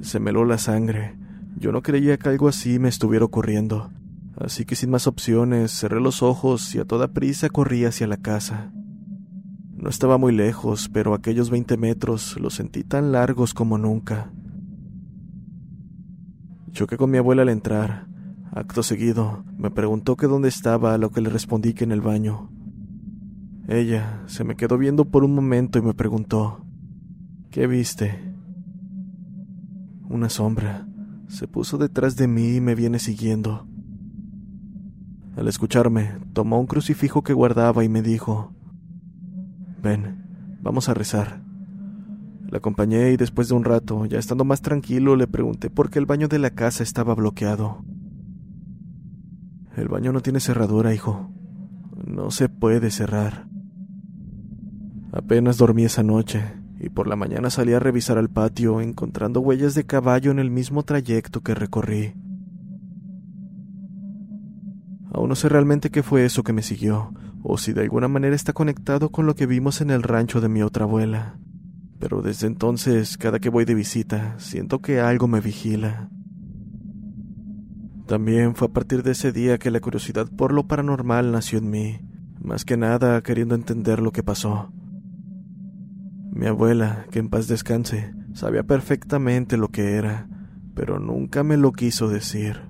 Se 0.00 0.18
me 0.18 0.30
heló 0.30 0.46
la 0.46 0.56
sangre. 0.56 1.18
Yo 1.58 1.72
no 1.72 1.82
creía 1.82 2.16
que 2.16 2.30
algo 2.30 2.48
así 2.48 2.78
me 2.78 2.88
estuviera 2.88 3.26
ocurriendo, 3.26 3.90
así 4.38 4.64
que 4.64 4.76
sin 4.76 4.88
más 4.88 5.06
opciones 5.06 5.72
cerré 5.72 6.00
los 6.00 6.22
ojos 6.22 6.74
y 6.74 6.78
a 6.78 6.86
toda 6.86 7.08
prisa 7.08 7.50
corrí 7.50 7.84
hacia 7.84 8.06
la 8.06 8.16
casa. 8.16 8.72
No 9.80 9.88
estaba 9.88 10.18
muy 10.18 10.36
lejos, 10.36 10.90
pero 10.92 11.14
aquellos 11.14 11.48
veinte 11.48 11.78
metros 11.78 12.38
los 12.38 12.52
sentí 12.52 12.84
tan 12.84 13.12
largos 13.12 13.54
como 13.54 13.78
nunca. 13.78 14.30
Choqué 16.72 16.98
con 16.98 17.10
mi 17.10 17.16
abuela 17.16 17.42
al 17.42 17.48
entrar. 17.48 18.06
Acto 18.52 18.82
seguido, 18.82 19.42
me 19.56 19.70
preguntó 19.70 20.16
que 20.16 20.26
dónde 20.26 20.48
estaba, 20.50 20.92
a 20.92 20.98
lo 20.98 21.10
que 21.10 21.22
le 21.22 21.30
respondí 21.30 21.72
que 21.72 21.84
en 21.84 21.92
el 21.92 22.02
baño. 22.02 22.50
Ella 23.68 24.22
se 24.26 24.44
me 24.44 24.54
quedó 24.54 24.76
viendo 24.76 25.06
por 25.06 25.24
un 25.24 25.34
momento 25.34 25.78
y 25.78 25.82
me 25.82 25.94
preguntó, 25.94 26.62
¿qué 27.50 27.66
viste? 27.66 28.34
Una 30.10 30.28
sombra. 30.28 30.86
Se 31.28 31.48
puso 31.48 31.78
detrás 31.78 32.16
de 32.16 32.28
mí 32.28 32.56
y 32.56 32.60
me 32.60 32.74
viene 32.74 32.98
siguiendo. 32.98 33.66
Al 35.36 35.48
escucharme, 35.48 36.18
tomó 36.34 36.60
un 36.60 36.66
crucifijo 36.66 37.22
que 37.22 37.32
guardaba 37.32 37.82
y 37.82 37.88
me 37.88 38.02
dijo, 38.02 38.52
Ven, 39.82 40.58
vamos 40.60 40.88
a 40.88 40.94
rezar. 40.94 41.40
La 42.50 42.58
acompañé 42.58 43.12
y 43.12 43.16
después 43.16 43.48
de 43.48 43.54
un 43.54 43.64
rato, 43.64 44.04
ya 44.06 44.18
estando 44.18 44.44
más 44.44 44.60
tranquilo, 44.60 45.16
le 45.16 45.26
pregunté 45.26 45.70
por 45.70 45.88
qué 45.88 45.98
el 45.98 46.06
baño 46.06 46.28
de 46.28 46.38
la 46.38 46.50
casa 46.50 46.82
estaba 46.82 47.14
bloqueado. 47.14 47.84
El 49.76 49.88
baño 49.88 50.12
no 50.12 50.20
tiene 50.20 50.40
cerradura, 50.40 50.92
hijo. 50.92 51.30
No 52.04 52.30
se 52.30 52.48
puede 52.48 52.90
cerrar. 52.90 53.46
Apenas 55.12 55.58
dormí 55.58 55.84
esa 55.84 56.02
noche, 56.02 56.42
y 56.78 56.88
por 56.88 57.06
la 57.06 57.16
mañana 57.16 57.50
salí 57.50 57.72
a 57.72 57.80
revisar 57.80 58.18
al 58.18 58.28
patio, 58.28 58.80
encontrando 58.80 59.40
huellas 59.40 59.74
de 59.74 59.84
caballo 59.84 60.30
en 60.30 60.38
el 60.38 60.50
mismo 60.50 60.82
trayecto 60.82 61.40
que 61.40 61.54
recorrí. 61.54 62.14
Aún 65.12 65.28
no 65.28 65.34
sé 65.34 65.48
realmente 65.48 65.90
qué 65.90 66.02
fue 66.02 66.24
eso 66.24 66.42
que 66.42 66.52
me 66.52 66.62
siguió, 66.62 67.12
o 67.42 67.58
si 67.58 67.72
de 67.72 67.82
alguna 67.82 68.08
manera 68.08 68.34
está 68.34 68.52
conectado 68.52 69.10
con 69.10 69.26
lo 69.26 69.34
que 69.34 69.46
vimos 69.46 69.80
en 69.80 69.90
el 69.90 70.02
rancho 70.02 70.40
de 70.40 70.48
mi 70.48 70.62
otra 70.62 70.84
abuela. 70.84 71.38
Pero 71.98 72.22
desde 72.22 72.46
entonces, 72.46 73.18
cada 73.18 73.40
que 73.40 73.50
voy 73.50 73.64
de 73.64 73.74
visita, 73.74 74.34
siento 74.38 74.80
que 74.80 75.00
algo 75.00 75.28
me 75.28 75.40
vigila. 75.40 76.08
También 78.06 78.54
fue 78.54 78.68
a 78.68 78.72
partir 78.72 79.02
de 79.02 79.12
ese 79.12 79.32
día 79.32 79.58
que 79.58 79.70
la 79.70 79.80
curiosidad 79.80 80.28
por 80.28 80.52
lo 80.52 80.66
paranormal 80.66 81.30
nació 81.30 81.58
en 81.58 81.70
mí, 81.70 82.00
más 82.40 82.64
que 82.64 82.76
nada 82.76 83.22
queriendo 83.22 83.54
entender 83.54 84.00
lo 84.00 84.12
que 84.12 84.22
pasó. 84.22 84.72
Mi 86.32 86.46
abuela, 86.46 87.06
que 87.10 87.18
en 87.18 87.28
paz 87.28 87.48
descanse, 87.48 88.14
sabía 88.32 88.62
perfectamente 88.62 89.56
lo 89.56 89.68
que 89.68 89.94
era, 89.94 90.28
pero 90.74 90.98
nunca 90.98 91.42
me 91.42 91.56
lo 91.56 91.72
quiso 91.72 92.08
decir. 92.08 92.69